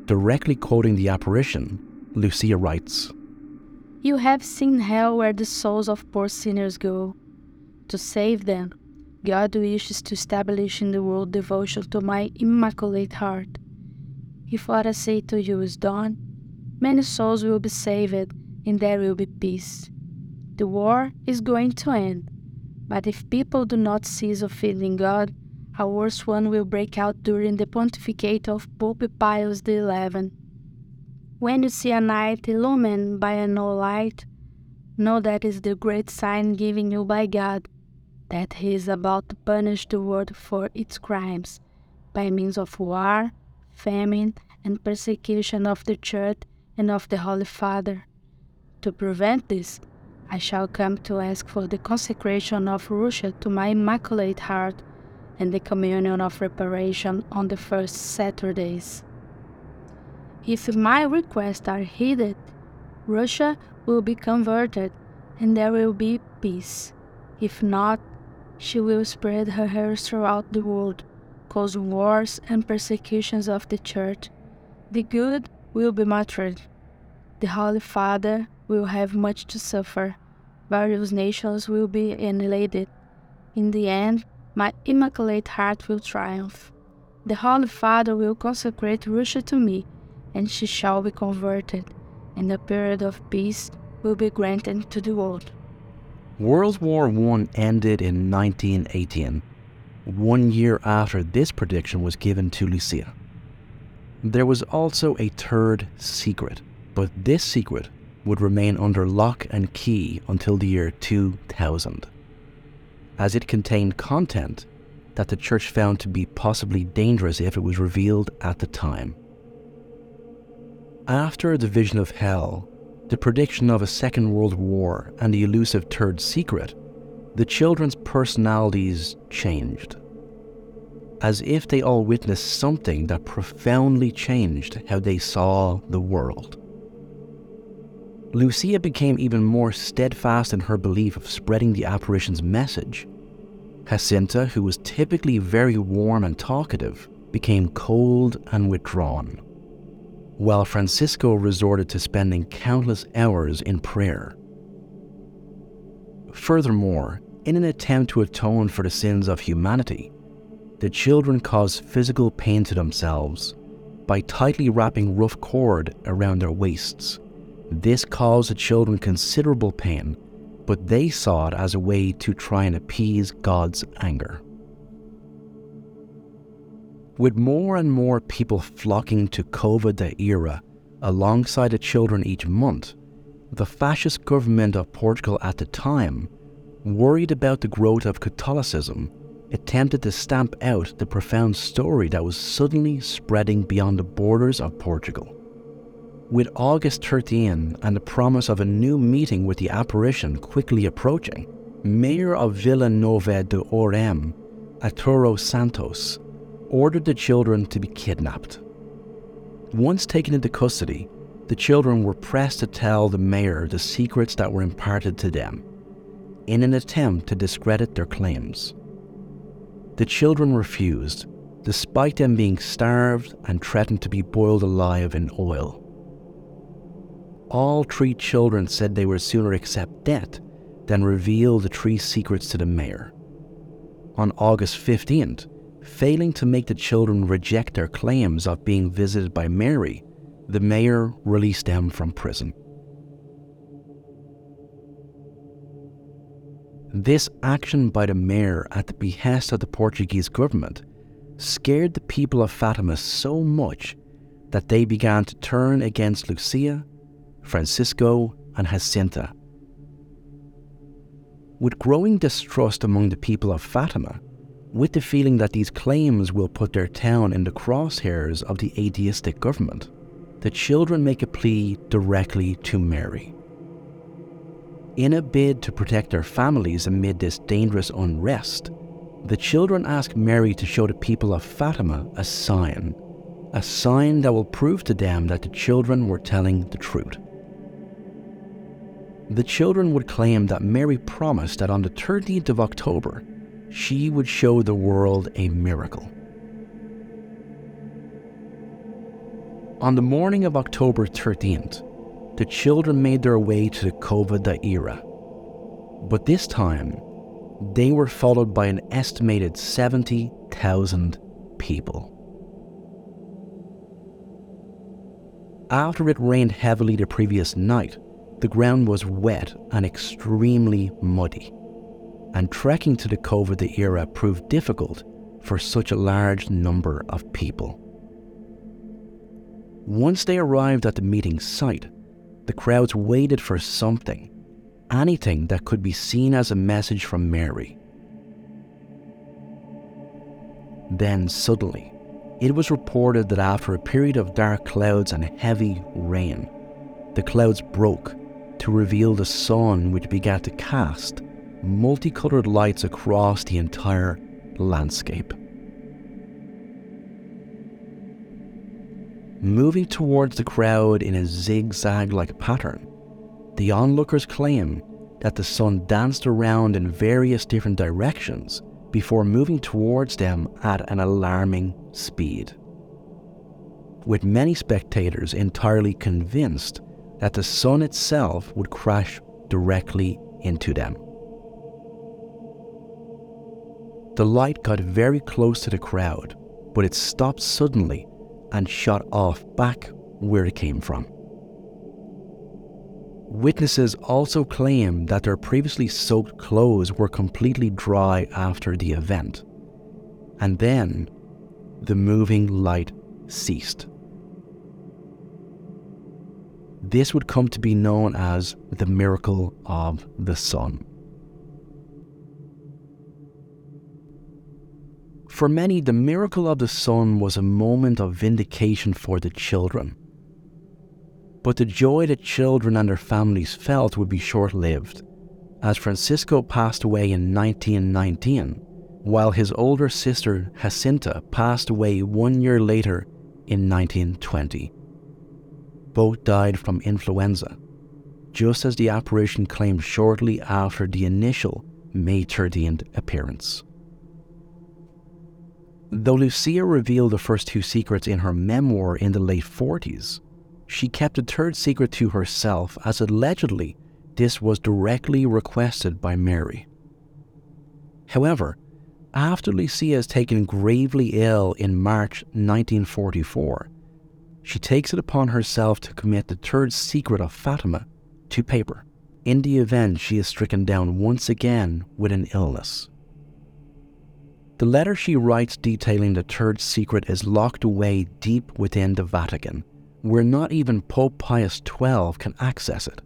Directly 0.06 0.56
quoting 0.56 0.96
the 0.96 1.10
apparition, 1.10 1.78
Lucia 2.14 2.56
writes 2.56 3.12
You 4.02 4.16
have 4.16 4.42
seen 4.42 4.80
hell 4.80 5.16
where 5.16 5.32
the 5.32 5.44
souls 5.44 5.88
of 5.88 6.10
poor 6.10 6.28
sinners 6.28 6.76
go. 6.76 7.14
To 7.86 7.96
save 7.96 8.46
them, 8.46 8.74
God 9.24 9.54
wishes 9.54 10.02
to 10.02 10.14
establish 10.14 10.82
in 10.82 10.90
the 10.90 11.04
world 11.04 11.30
devotion 11.30 11.88
to 11.90 12.00
my 12.00 12.32
immaculate 12.34 13.12
heart. 13.12 13.58
If 14.50 14.66
what 14.66 14.88
I 14.88 14.92
say 14.92 15.20
to 15.20 15.40
you 15.40 15.60
is 15.60 15.76
done, 15.76 16.16
many 16.80 17.02
souls 17.02 17.44
will 17.44 17.60
be 17.60 17.68
saved 17.68 18.32
and 18.66 18.80
there 18.80 18.98
will 18.98 19.14
be 19.14 19.26
peace. 19.26 19.88
The 20.56 20.66
war 20.66 21.12
is 21.28 21.40
going 21.40 21.72
to 21.82 21.92
end, 21.92 22.28
but 22.88 23.06
if 23.06 23.28
people 23.28 23.64
do 23.66 23.76
not 23.76 24.06
cease 24.06 24.42
offending 24.42 24.96
God, 24.96 25.34
a 25.78 25.86
worse 25.86 26.26
one 26.26 26.48
will 26.48 26.64
break 26.64 26.98
out 26.98 27.22
during 27.22 27.56
the 27.56 27.66
pontificate 27.66 28.48
of 28.48 28.66
Pope 28.78 29.04
Pius 29.18 29.62
XI. 29.64 30.30
When 31.38 31.62
you 31.62 31.68
see 31.68 31.92
a 31.92 32.00
night 32.00 32.48
illumined 32.48 33.20
by 33.20 33.32
a 33.32 33.46
no 33.46 33.72
light, 33.76 34.24
know 34.96 35.20
that 35.20 35.44
is 35.44 35.60
the 35.60 35.76
great 35.76 36.10
sign 36.10 36.54
given 36.54 36.90
you 36.90 37.04
by 37.04 37.26
God 37.26 37.68
that 38.30 38.54
He 38.54 38.74
is 38.74 38.88
about 38.88 39.28
to 39.28 39.36
punish 39.36 39.86
the 39.86 40.00
world 40.00 40.36
for 40.36 40.70
its 40.74 40.98
crimes 40.98 41.60
by 42.12 42.30
means 42.30 42.58
of 42.58 42.78
war, 42.80 43.32
famine, 43.70 44.34
and 44.64 44.82
persecution 44.82 45.66
of 45.66 45.84
the 45.84 45.96
Church 45.96 46.38
and 46.76 46.90
of 46.90 47.08
the 47.08 47.18
Holy 47.18 47.44
Father. 47.44 48.06
To 48.82 48.92
prevent 48.92 49.48
this, 49.48 49.80
I 50.30 50.38
shall 50.38 50.68
come 50.68 50.98
to 50.98 51.20
ask 51.20 51.48
for 51.48 51.66
the 51.66 51.78
consecration 51.78 52.68
of 52.68 52.90
Russia 52.90 53.32
to 53.40 53.48
my 53.48 53.68
Immaculate 53.68 54.40
Heart 54.40 54.82
and 55.38 55.52
the 55.54 55.60
communion 55.60 56.20
of 56.20 56.40
reparation 56.40 57.24
on 57.32 57.48
the 57.48 57.56
first 57.56 57.96
Saturdays. 57.96 59.02
If 60.46 60.74
my 60.74 61.02
requests 61.02 61.66
are 61.66 61.80
heeded, 61.80 62.36
Russia 63.06 63.56
will 63.86 64.02
be 64.02 64.14
converted 64.14 64.92
and 65.40 65.56
there 65.56 65.72
will 65.72 65.94
be 65.94 66.20
peace. 66.42 66.92
If 67.40 67.62
not, 67.62 67.98
she 68.58 68.80
will 68.80 69.04
spread 69.04 69.50
her 69.50 69.68
hairs 69.68 70.06
throughout 70.06 70.52
the 70.52 70.62
world, 70.62 71.04
cause 71.48 71.78
wars 71.78 72.40
and 72.48 72.66
persecutions 72.66 73.48
of 73.48 73.68
the 73.68 73.78
Church. 73.78 74.28
The 74.90 75.04
good 75.04 75.48
will 75.72 75.92
be 75.92 76.04
martyred. 76.04 76.62
The 77.40 77.46
Holy 77.46 77.80
Father 77.80 78.48
will 78.68 78.84
have 78.84 79.14
much 79.14 79.46
to 79.46 79.58
suffer. 79.58 80.16
Various 80.70 81.10
nations 81.10 81.68
will 81.68 81.88
be 81.88 82.12
annihilated. 82.12 82.88
In 83.56 83.70
the 83.70 83.88
end, 83.88 84.24
my 84.54 84.72
Immaculate 84.84 85.48
Heart 85.48 85.88
will 85.88 85.98
triumph. 85.98 86.70
The 87.24 87.36
Holy 87.36 87.66
Father 87.66 88.14
will 88.14 88.34
consecrate 88.34 89.06
Russia 89.06 89.42
to 89.42 89.56
me, 89.56 89.86
and 90.34 90.50
she 90.50 90.66
shall 90.66 91.02
be 91.02 91.10
converted, 91.10 91.84
and 92.36 92.52
a 92.52 92.58
period 92.58 93.02
of 93.02 93.28
peace 93.30 93.70
will 94.02 94.14
be 94.14 94.30
granted 94.30 94.90
to 94.90 95.00
the 95.00 95.14
world. 95.14 95.50
World 96.38 96.80
War 96.80 97.08
I 97.08 97.48
ended 97.54 98.00
in 98.00 98.30
1918, 98.30 99.42
one 100.04 100.52
year 100.52 100.80
after 100.84 101.22
this 101.22 101.50
prediction 101.50 102.02
was 102.02 102.16
given 102.16 102.50
to 102.50 102.66
Lucia. 102.66 103.12
There 104.22 104.46
was 104.46 104.62
also 104.62 105.16
a 105.18 105.28
third 105.28 105.88
secret, 105.96 106.62
but 106.94 107.10
this 107.16 107.42
secret 107.42 107.88
would 108.28 108.40
remain 108.40 108.76
under 108.76 109.08
lock 109.08 109.46
and 109.50 109.72
key 109.72 110.20
until 110.28 110.56
the 110.56 110.68
year 110.68 110.90
2000, 110.90 112.06
as 113.18 113.34
it 113.34 113.48
contained 113.48 113.96
content 113.96 114.66
that 115.16 115.28
the 115.28 115.36
church 115.36 115.70
found 115.70 115.98
to 115.98 116.08
be 116.08 116.26
possibly 116.26 116.84
dangerous 116.84 117.40
if 117.40 117.56
it 117.56 117.62
was 117.62 117.78
revealed 117.78 118.30
at 118.40 118.60
the 118.60 118.66
time. 118.66 119.16
After 121.08 121.56
the 121.56 121.66
vision 121.66 121.98
of 121.98 122.12
hell, 122.12 122.68
the 123.08 123.16
prediction 123.16 123.70
of 123.70 123.80
a 123.80 123.86
Second 123.86 124.30
World 124.30 124.54
War, 124.54 125.12
and 125.18 125.32
the 125.32 125.42
elusive 125.42 125.86
Third 125.90 126.20
Secret, 126.20 126.74
the 127.34 127.46
children's 127.46 127.94
personalities 127.94 129.16
changed. 129.30 129.96
As 131.22 131.40
if 131.40 131.66
they 131.66 131.80
all 131.80 132.04
witnessed 132.04 132.58
something 132.58 133.06
that 133.06 133.24
profoundly 133.24 134.12
changed 134.12 134.82
how 134.88 135.00
they 135.00 135.16
saw 135.16 135.80
the 135.88 136.00
world. 136.00 136.57
Lucia 138.32 138.78
became 138.78 139.18
even 139.18 139.42
more 139.42 139.72
steadfast 139.72 140.52
in 140.52 140.60
her 140.60 140.76
belief 140.76 141.16
of 141.16 141.28
spreading 141.28 141.72
the 141.72 141.86
apparition's 141.86 142.42
message. 142.42 143.06
Jacinta, 143.88 144.46
who 144.46 144.62
was 144.62 144.78
typically 144.84 145.38
very 145.38 145.78
warm 145.78 146.24
and 146.24 146.38
talkative, 146.38 147.08
became 147.30 147.70
cold 147.70 148.36
and 148.52 148.68
withdrawn, 148.68 149.40
while 150.36 150.66
Francisco 150.66 151.32
resorted 151.32 151.88
to 151.88 151.98
spending 151.98 152.44
countless 152.44 153.06
hours 153.14 153.62
in 153.62 153.80
prayer. 153.80 154.36
Furthermore, 156.34 157.22
in 157.46 157.56
an 157.56 157.64
attempt 157.64 158.10
to 158.10 158.20
atone 158.20 158.68
for 158.68 158.82
the 158.82 158.90
sins 158.90 159.26
of 159.26 159.40
humanity, 159.40 160.12
the 160.80 160.90
children 160.90 161.40
caused 161.40 161.84
physical 161.84 162.30
pain 162.30 162.62
to 162.64 162.74
themselves 162.74 163.54
by 164.06 164.20
tightly 164.20 164.68
wrapping 164.68 165.16
rough 165.16 165.40
cord 165.40 165.94
around 166.04 166.40
their 166.40 166.52
waists 166.52 167.18
this 167.70 168.04
caused 168.04 168.50
the 168.50 168.54
children 168.54 168.98
considerable 168.98 169.72
pain, 169.72 170.16
but 170.66 170.86
they 170.86 171.08
saw 171.08 171.48
it 171.48 171.54
as 171.54 171.74
a 171.74 171.78
way 171.78 172.12
to 172.12 172.34
try 172.34 172.64
and 172.64 172.76
appease 172.76 173.30
God's 173.30 173.84
anger. 174.00 174.40
With 177.18 177.36
more 177.36 177.76
and 177.76 177.90
more 177.90 178.20
people 178.20 178.60
flocking 178.60 179.28
to 179.28 179.42
Cova 179.42 179.94
da 179.94 180.14
Iria 180.20 180.62
alongside 181.02 181.72
the 181.72 181.78
children 181.78 182.26
each 182.26 182.46
month, 182.46 182.94
the 183.52 183.66
fascist 183.66 184.24
government 184.24 184.76
of 184.76 184.92
Portugal 184.92 185.38
at 185.42 185.56
the 185.56 185.66
time 185.66 186.28
worried 186.84 187.32
about 187.32 187.60
the 187.60 187.68
growth 187.68 188.06
of 188.06 188.20
Catholicism, 188.20 189.10
attempted 189.52 190.02
to 190.02 190.12
stamp 190.12 190.54
out 190.62 190.94
the 190.98 191.06
profound 191.06 191.56
story 191.56 192.08
that 192.08 192.24
was 192.24 192.36
suddenly 192.36 193.00
spreading 193.00 193.62
beyond 193.62 193.98
the 193.98 194.04
borders 194.04 194.60
of 194.60 194.78
Portugal. 194.78 195.37
With 196.30 196.48
August 196.56 197.02
13 197.06 197.76
and 197.80 197.96
the 197.96 198.00
promise 198.00 198.50
of 198.50 198.60
a 198.60 198.64
new 198.66 198.98
meeting 198.98 199.46
with 199.46 199.56
the 199.56 199.70
apparition 199.70 200.36
quickly 200.36 200.84
approaching, 200.84 201.46
Mayor 201.82 202.36
of 202.36 202.52
Vila 202.52 202.90
Nova 202.90 203.42
de 203.42 203.56
Ourém, 203.56 204.34
Arturo 204.82 205.36
Santos, 205.36 206.18
ordered 206.68 207.06
the 207.06 207.14
children 207.14 207.64
to 207.66 207.80
be 207.80 207.88
kidnapped. 207.88 208.60
Once 209.72 210.04
taken 210.04 210.34
into 210.34 210.50
custody, 210.50 211.08
the 211.46 211.56
children 211.56 212.02
were 212.02 212.12
pressed 212.12 212.58
to 212.58 212.66
tell 212.66 213.08
the 213.08 213.16
mayor 213.16 213.66
the 213.66 213.78
secrets 213.78 214.34
that 214.34 214.52
were 214.52 214.60
imparted 214.60 215.16
to 215.16 215.30
them, 215.30 215.64
in 216.46 216.62
an 216.62 216.74
attempt 216.74 217.26
to 217.28 217.34
discredit 217.36 217.94
their 217.94 218.04
claims. 218.04 218.74
The 219.96 220.04
children 220.04 220.54
refused, 220.54 221.24
despite 221.62 222.16
them 222.16 222.36
being 222.36 222.58
starved 222.58 223.34
and 223.46 223.64
threatened 223.64 224.02
to 224.02 224.10
be 224.10 224.20
boiled 224.20 224.62
alive 224.62 225.14
in 225.14 225.30
oil. 225.38 225.77
All 227.50 227.84
three 227.84 228.14
children 228.14 228.66
said 228.66 228.94
they 228.94 229.06
would 229.06 229.22
sooner 229.22 229.52
accept 229.52 230.04
debt 230.04 230.40
than 230.86 231.04
reveal 231.04 231.58
the 231.58 231.68
three 231.68 231.98
secrets 231.98 232.48
to 232.50 232.58
the 232.58 232.66
mayor. 232.66 233.12
On 234.16 234.32
August 234.32 234.76
15th, 234.76 235.46
failing 235.86 236.32
to 236.34 236.46
make 236.46 236.66
the 236.66 236.74
children 236.74 237.26
reject 237.26 237.74
their 237.74 237.88
claims 237.88 238.46
of 238.46 238.64
being 238.64 238.90
visited 238.90 239.32
by 239.32 239.48
Mary, 239.48 240.02
the 240.48 240.60
mayor 240.60 241.12
released 241.24 241.66
them 241.66 241.88
from 241.90 242.12
prison. 242.12 242.52
This 246.92 247.28
action 247.42 247.90
by 247.90 248.06
the 248.06 248.14
mayor 248.14 248.66
at 248.70 248.86
the 248.86 248.94
behest 248.94 249.52
of 249.52 249.60
the 249.60 249.66
Portuguese 249.66 250.28
government 250.28 250.82
scared 251.36 251.94
the 251.94 252.00
people 252.00 252.42
of 252.42 252.50
Fatima 252.50 252.96
so 252.96 253.42
much 253.42 253.96
that 254.50 254.68
they 254.68 254.84
began 254.84 255.24
to 255.26 255.36
turn 255.36 255.82
against 255.82 256.28
Lucia, 256.28 256.84
Francisco, 257.48 258.34
and 258.56 258.68
Jacinta. 258.68 259.32
With 261.60 261.78
growing 261.78 262.18
distrust 262.18 262.84
among 262.84 263.08
the 263.08 263.16
people 263.16 263.52
of 263.52 263.62
Fatima, 263.62 264.20
with 264.72 264.92
the 264.92 265.00
feeling 265.00 265.38
that 265.38 265.52
these 265.52 265.70
claims 265.70 266.32
will 266.32 266.48
put 266.48 266.72
their 266.72 266.86
town 266.86 267.32
in 267.32 267.44
the 267.44 267.50
crosshairs 267.50 268.42
of 268.42 268.58
the 268.58 268.72
atheistic 268.78 269.40
government, 269.40 269.90
the 270.40 270.50
children 270.50 271.02
make 271.02 271.22
a 271.22 271.26
plea 271.26 271.78
directly 271.88 272.54
to 272.56 272.78
Mary. 272.78 273.34
In 274.96 275.14
a 275.14 275.22
bid 275.22 275.62
to 275.62 275.72
protect 275.72 276.10
their 276.10 276.22
families 276.22 276.86
amid 276.86 277.18
this 277.18 277.38
dangerous 277.38 277.90
unrest, 277.90 278.70
the 279.24 279.36
children 279.36 279.86
ask 279.86 280.14
Mary 280.14 280.54
to 280.54 280.66
show 280.66 280.86
the 280.86 280.94
people 280.94 281.32
of 281.32 281.42
Fatima 281.42 282.06
a 282.16 282.24
sign, 282.24 282.94
a 283.52 283.62
sign 283.62 284.20
that 284.20 284.32
will 284.32 284.44
prove 284.44 284.84
to 284.84 284.94
them 284.94 285.26
that 285.28 285.42
the 285.42 285.48
children 285.48 286.08
were 286.08 286.18
telling 286.18 286.68
the 286.68 286.78
truth. 286.78 287.16
The 289.30 289.44
children 289.44 289.92
would 289.92 290.08
claim 290.08 290.46
that 290.46 290.62
Mary 290.62 290.96
promised 290.96 291.58
that 291.58 291.68
on 291.68 291.82
the 291.82 291.90
13th 291.90 292.48
of 292.48 292.60
October, 292.60 293.22
she 293.68 294.08
would 294.08 294.26
show 294.26 294.62
the 294.62 294.74
world 294.74 295.28
a 295.34 295.50
miracle. 295.50 296.10
On 299.82 299.94
the 299.94 300.02
morning 300.02 300.44
of 300.44 300.56
October 300.56 301.06
13th, 301.06 301.84
the 302.38 302.46
children 302.46 303.02
made 303.02 303.22
their 303.22 303.38
way 303.38 303.68
to 303.68 303.84
the 303.84 303.92
Cova 303.92 304.42
da 304.42 304.56
Iria. 304.64 305.02
But 306.08 306.24
this 306.24 306.46
time, 306.46 306.98
they 307.74 307.92
were 307.92 308.06
followed 308.06 308.54
by 308.54 308.66
an 308.66 308.80
estimated 308.90 309.56
70,000 309.56 311.18
people. 311.58 312.14
After 315.70 316.08
it 316.08 316.18
rained 316.18 316.52
heavily 316.52 316.96
the 316.96 317.06
previous 317.06 317.54
night, 317.56 317.98
the 318.40 318.48
ground 318.48 318.86
was 318.86 319.04
wet 319.04 319.54
and 319.72 319.84
extremely 319.84 320.90
muddy 321.02 321.52
and 322.34 322.50
trekking 322.50 322.96
to 322.96 323.08
the 323.08 323.16
Cove 323.16 323.50
of 323.50 323.58
the 323.58 323.80
Era 323.80 324.06
proved 324.06 324.48
difficult 324.48 325.02
for 325.42 325.58
such 325.58 325.90
a 325.90 325.96
large 325.96 326.50
number 326.50 327.04
of 327.08 327.32
people. 327.32 327.80
Once 329.86 330.24
they 330.24 330.38
arrived 330.38 330.84
at 330.84 330.94
the 330.94 331.02
meeting 331.02 331.40
site, 331.40 331.88
the 332.46 332.52
crowds 332.52 332.94
waited 332.94 333.40
for 333.40 333.58
something, 333.58 334.30
anything 334.90 335.46
that 335.46 335.64
could 335.64 335.82
be 335.82 335.92
seen 335.92 336.34
as 336.34 336.50
a 336.50 336.54
message 336.54 337.04
from 337.04 337.30
Mary. 337.30 337.78
Then 340.90 341.28
suddenly, 341.28 341.92
it 342.40 342.54
was 342.54 342.70
reported 342.70 343.28
that 343.30 343.38
after 343.38 343.74
a 343.74 343.78
period 343.78 344.16
of 344.16 344.34
dark 344.34 344.64
clouds 344.64 345.12
and 345.12 345.24
heavy 345.40 345.82
rain, 345.94 346.48
the 347.14 347.22
clouds 347.22 347.60
broke 347.60 348.14
to 348.60 348.70
reveal 348.70 349.14
the 349.14 349.24
sun 349.24 349.92
which 349.92 350.08
began 350.08 350.40
to 350.40 350.50
cast 350.52 351.22
multicolored 351.62 352.46
lights 352.46 352.84
across 352.84 353.44
the 353.44 353.58
entire 353.58 354.18
landscape. 354.58 355.32
Moving 359.40 359.86
towards 359.86 360.36
the 360.36 360.44
crowd 360.44 361.02
in 361.02 361.14
a 361.14 361.24
zigzag 361.24 362.12
like 362.12 362.38
pattern, 362.38 362.86
the 363.54 363.70
onlookers 363.70 364.26
claim 364.26 364.82
that 365.20 365.34
the 365.34 365.44
sun 365.44 365.84
danced 365.86 366.26
around 366.26 366.76
in 366.76 366.90
various 366.90 367.44
different 367.44 367.76
directions 367.76 368.62
before 368.90 369.24
moving 369.24 369.58
towards 369.58 370.16
them 370.16 370.48
at 370.62 370.90
an 370.90 371.00
alarming 371.00 371.74
speed. 371.92 372.52
With 374.06 374.24
many 374.24 374.54
spectators 374.54 375.34
entirely 375.34 375.92
convinced 375.94 376.80
that 377.20 377.32
the 377.32 377.42
sun 377.42 377.82
itself 377.82 378.54
would 378.56 378.70
crash 378.70 379.20
directly 379.48 380.18
into 380.42 380.72
them. 380.72 380.94
The 384.16 384.26
light 384.26 384.62
got 384.62 384.80
very 384.80 385.20
close 385.20 385.60
to 385.60 385.70
the 385.70 385.78
crowd, 385.78 386.36
but 386.74 386.84
it 386.84 386.94
stopped 386.94 387.40
suddenly 387.40 388.06
and 388.52 388.68
shot 388.68 389.06
off 389.12 389.44
back 389.56 389.90
where 390.20 390.44
it 390.44 390.54
came 390.54 390.80
from. 390.80 391.06
Witnesses 393.30 393.94
also 393.96 394.42
claim 394.42 395.06
that 395.06 395.22
their 395.22 395.36
previously 395.36 395.86
soaked 395.86 396.38
clothes 396.38 396.92
were 396.92 397.08
completely 397.08 397.70
dry 397.70 398.26
after 398.34 398.76
the 398.76 398.92
event. 398.92 399.44
And 400.40 400.58
then 400.58 401.10
the 401.82 401.94
moving 401.94 402.46
light 402.46 402.90
ceased. 403.26 403.86
This 406.82 407.12
would 407.12 407.26
come 407.26 407.48
to 407.48 407.60
be 407.60 407.74
known 407.74 408.14
as 408.14 408.56
the 408.70 408.86
miracle 408.86 409.54
of 409.66 410.06
the 410.18 410.36
sun. 410.36 410.84
For 415.28 415.48
many, 415.48 415.80
the 415.80 415.92
miracle 415.92 416.48
of 416.48 416.58
the 416.58 416.68
sun 416.68 417.20
was 417.20 417.36
a 417.36 417.42
moment 417.42 418.00
of 418.00 418.14
vindication 418.14 418.92
for 418.92 419.20
the 419.20 419.30
children. 419.30 419.94
But 421.42 421.56
the 421.56 421.64
joy 421.64 422.06
that 422.06 422.22
children 422.22 422.76
and 422.76 422.88
their 422.88 422.96
families 422.96 423.54
felt 423.54 423.96
would 423.96 424.08
be 424.08 424.18
short 424.18 424.54
lived, 424.54 425.02
as 425.62 425.76
Francisco 425.76 426.42
passed 426.42 426.84
away 426.84 427.12
in 427.12 427.34
1919, 427.34 428.54
while 429.02 429.30
his 429.30 429.52
older 429.52 429.88
sister 429.88 430.50
Jacinta 430.60 431.22
passed 431.30 431.70
away 431.70 432.02
one 432.02 432.40
year 432.40 432.60
later 432.60 433.06
in 433.46 433.68
1920. 433.68 434.72
Both 435.98 436.22
died 436.22 436.60
from 436.60 436.80
influenza, 436.82 437.58
just 438.30 438.64
as 438.64 438.76
the 438.76 438.88
apparition 438.88 439.46
claimed 439.46 439.82
shortly 439.82 440.40
after 440.40 440.86
the 440.86 441.04
initial 441.04 441.64
May 441.92 442.24
13th 442.24 442.86
appearance. 442.96 443.64
Though 445.90 446.14
Lucia 446.14 446.64
revealed 446.64 447.10
the 447.10 447.18
first 447.18 447.48
two 447.48 447.62
secrets 447.62 448.06
in 448.06 448.20
her 448.20 448.32
memoir 448.32 448.94
in 448.94 449.10
the 449.10 449.18
late 449.18 449.42
40s, 449.42 450.20
she 450.68 450.86
kept 450.86 451.18
a 451.18 451.22
third 451.22 451.56
secret 451.56 451.90
to 451.94 452.10
herself 452.10 452.78
as 452.84 453.00
allegedly 453.00 453.76
this 454.14 454.40
was 454.40 454.60
directly 454.60 455.26
requested 455.26 456.00
by 456.00 456.14
Mary. 456.14 456.68
However, 458.06 458.56
after 459.12 459.50
Lucia 459.50 459.96
is 459.96 460.06
taken 460.06 460.44
gravely 460.44 461.20
ill 461.20 461.54
in 461.54 461.74
March 461.74 462.22
1944, 462.34 463.70
she 464.48 464.58
takes 464.58 464.94
it 464.94 464.98
upon 464.98 465.28
herself 465.28 465.78
to 465.78 465.92
commit 465.92 466.28
the 466.28 466.34
third 466.36 466.72
secret 466.72 467.20
of 467.20 467.30
Fatima 467.30 467.86
to 468.30 468.42
paper 468.42 468.86
in 469.26 469.42
the 469.42 469.58
event 469.58 470.00
she 470.00 470.16
is 470.16 470.26
stricken 470.26 470.64
down 470.64 470.96
once 470.96 471.28
again 471.28 471.84
with 471.98 472.12
an 472.12 472.26
illness. 472.32 472.88
The 474.56 474.64
letter 474.64 474.94
she 474.94 475.16
writes 475.16 475.58
detailing 475.58 476.14
the 476.14 476.22
third 476.22 476.62
secret 476.62 477.10
is 477.10 477.26
locked 477.26 477.62
away 477.62 478.04
deep 478.20 478.58
within 478.58 478.94
the 478.94 479.04
Vatican, 479.04 479.64
where 480.00 480.24
not 480.24 480.50
even 480.50 480.80
Pope 480.80 481.18
Pius 481.18 481.56
XII 481.56 482.12
can 482.18 482.34
access 482.40 482.86
it. 482.86 483.02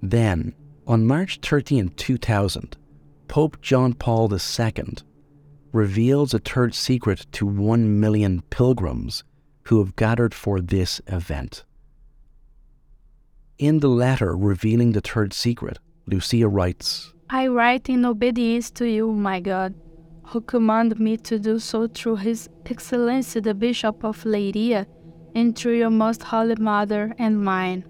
Then, 0.00 0.54
On 0.86 1.04
March 1.04 1.40
13, 1.42 1.88
2000, 1.88 2.76
Pope 3.26 3.60
John 3.60 3.94
Paul 3.94 4.32
II 4.32 4.94
reveals 5.72 6.32
a 6.32 6.38
third 6.38 6.72
secret 6.72 7.26
to 7.32 7.44
1 7.44 7.98
million 7.98 8.42
pilgrims 8.42 9.24
who 9.66 9.78
have 9.78 9.96
gathered 9.96 10.34
for 10.34 10.60
this 10.60 11.00
event. 11.06 11.64
In 13.58 13.80
the 13.80 13.88
letter 13.88 14.36
revealing 14.36 14.92
the 14.92 15.00
third 15.00 15.32
secret, 15.32 15.78
Lucia 16.06 16.48
writes 16.48 17.12
I 17.28 17.48
write 17.48 17.88
in 17.88 18.04
obedience 18.04 18.70
to 18.72 18.88
you, 18.88 19.10
my 19.12 19.40
God, 19.40 19.74
who 20.26 20.40
command 20.40 21.00
me 21.00 21.16
to 21.18 21.38
do 21.38 21.58
so 21.58 21.88
through 21.88 22.16
His 22.16 22.48
Excellency 22.64 23.40
the 23.40 23.54
Bishop 23.54 24.04
of 24.04 24.24
Leiria 24.24 24.86
and 25.34 25.56
through 25.56 25.78
your 25.78 25.90
most 25.90 26.22
holy 26.22 26.56
mother 26.56 27.14
and 27.18 27.44
mine. 27.44 27.84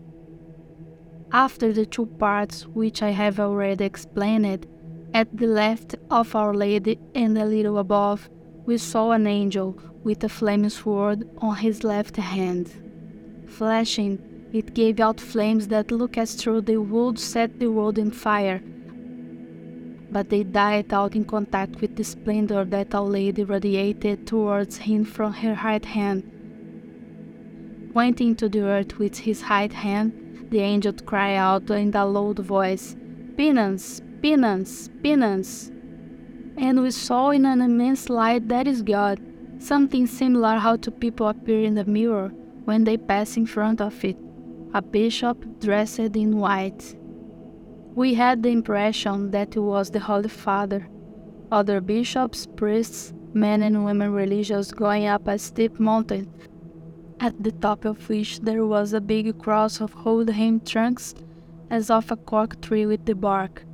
After 1.33 1.73
the 1.73 1.85
two 1.85 2.07
parts 2.07 2.67
which 2.67 3.03
I 3.03 3.11
have 3.11 3.39
already 3.39 3.85
explained, 3.85 4.67
at 5.13 5.37
the 5.37 5.47
left 5.47 5.95
of 6.11 6.35
Our 6.35 6.55
Lady 6.55 6.99
and 7.15 7.37
a 7.37 7.45
little 7.45 7.79
above, 7.79 8.31
we 8.67 8.77
saw 8.77 9.13
an 9.13 9.27
angel 9.27 9.79
with 10.03 10.23
a 10.25 10.29
flaming 10.29 10.71
sword 10.71 11.29
on 11.39 11.57
his 11.57 11.85
left 11.85 12.17
hand. 12.17 12.71
Flashing, 13.47 14.19
it 14.53 14.75
gave 14.75 15.01
out 15.01 15.21
flames 15.21 15.69
that 15.69 15.91
looked 15.91 16.19
as 16.19 16.37
though 16.37 16.61
they 16.61 16.77
would 16.77 17.19
set 17.19 17.59
the 17.59 17.69
world 17.69 17.97
in 17.99 18.11
fire, 18.11 18.61
but 20.11 20.31
they 20.31 20.43
died 20.43 20.93
out 20.93 21.15
in 21.15 21.25
contact 21.25 21.81
with 21.81 21.97
the 21.97 22.05
splendor 22.05 22.65
that 22.65 22.95
Our 22.95 23.05
Lady 23.05 23.45
radiated 23.45 24.27
towards 24.27 24.79
him 24.79 25.05
from 25.05 25.33
her 25.33 25.59
right 25.65 25.85
hand. 25.85 26.33
Pointing 27.93 28.35
to 28.37 28.49
the 28.49 28.63
earth 28.63 28.99
with 28.99 29.19
his 29.19 29.43
right 29.49 29.73
hand, 29.73 30.49
the 30.51 30.61
angel 30.61 30.93
cried 30.93 31.37
out 31.37 31.71
in 31.71 31.95
a 31.95 32.07
loud 32.07 32.39
voice, 32.41 32.97
Penance, 33.37 34.01
penance, 34.23 34.89
penance. 35.03 35.71
And 36.59 36.83
we 36.83 36.91
saw 36.91 37.31
in 37.31 37.45
an 37.45 37.61
immense 37.61 38.09
light 38.09 38.49
that 38.49 38.67
is 38.67 38.83
God, 38.83 39.21
something 39.59 40.07
similar 40.07 40.57
how 40.57 40.77
to 40.77 40.91
people 40.91 41.29
appear 41.29 41.63
in 41.63 41.75
the 41.75 41.85
mirror 41.85 42.33
when 42.65 42.85
they 42.85 42.97
pass 42.97 43.37
in 43.37 43.47
front 43.47 43.81
of 43.81 44.05
it, 44.05 44.17
a 44.73 44.81
bishop 44.81 45.61
dressed 45.61 45.99
in 45.99 46.39
white. 46.39 46.97
We 47.95 48.15
had 48.15 48.43
the 48.43 48.49
impression 48.49 49.31
that 49.33 49.55
it 49.55 49.61
was 49.61 49.91
the 49.91 50.01
Holy 50.01 50.29
Father. 50.29 50.89
Other 51.53 51.81
bishops, 51.81 52.47
priests, 52.57 53.13
men 53.35 53.63
and 53.63 53.85
women 53.85 54.13
religious 54.13 54.73
going 54.73 55.07
up 55.07 55.29
a 55.29 55.39
steep 55.39 55.79
mountain, 55.79 56.33
at 57.21 57.43
the 57.43 57.53
top 57.53 57.85
of 57.85 58.09
which 58.09 58.41
there 58.41 58.65
was 58.65 58.95
a 58.95 59.01
big 59.01 59.39
cross 59.39 59.81
of 59.81 59.95
old 60.07 60.31
hemp 60.31 60.65
trunks, 60.65 61.15
as 61.71 61.91
of 61.91 62.11
a 62.11 62.17
cork 62.17 62.61
tree 62.63 62.87
with 62.87 63.05
the 63.05 63.15
bark. 63.15 63.66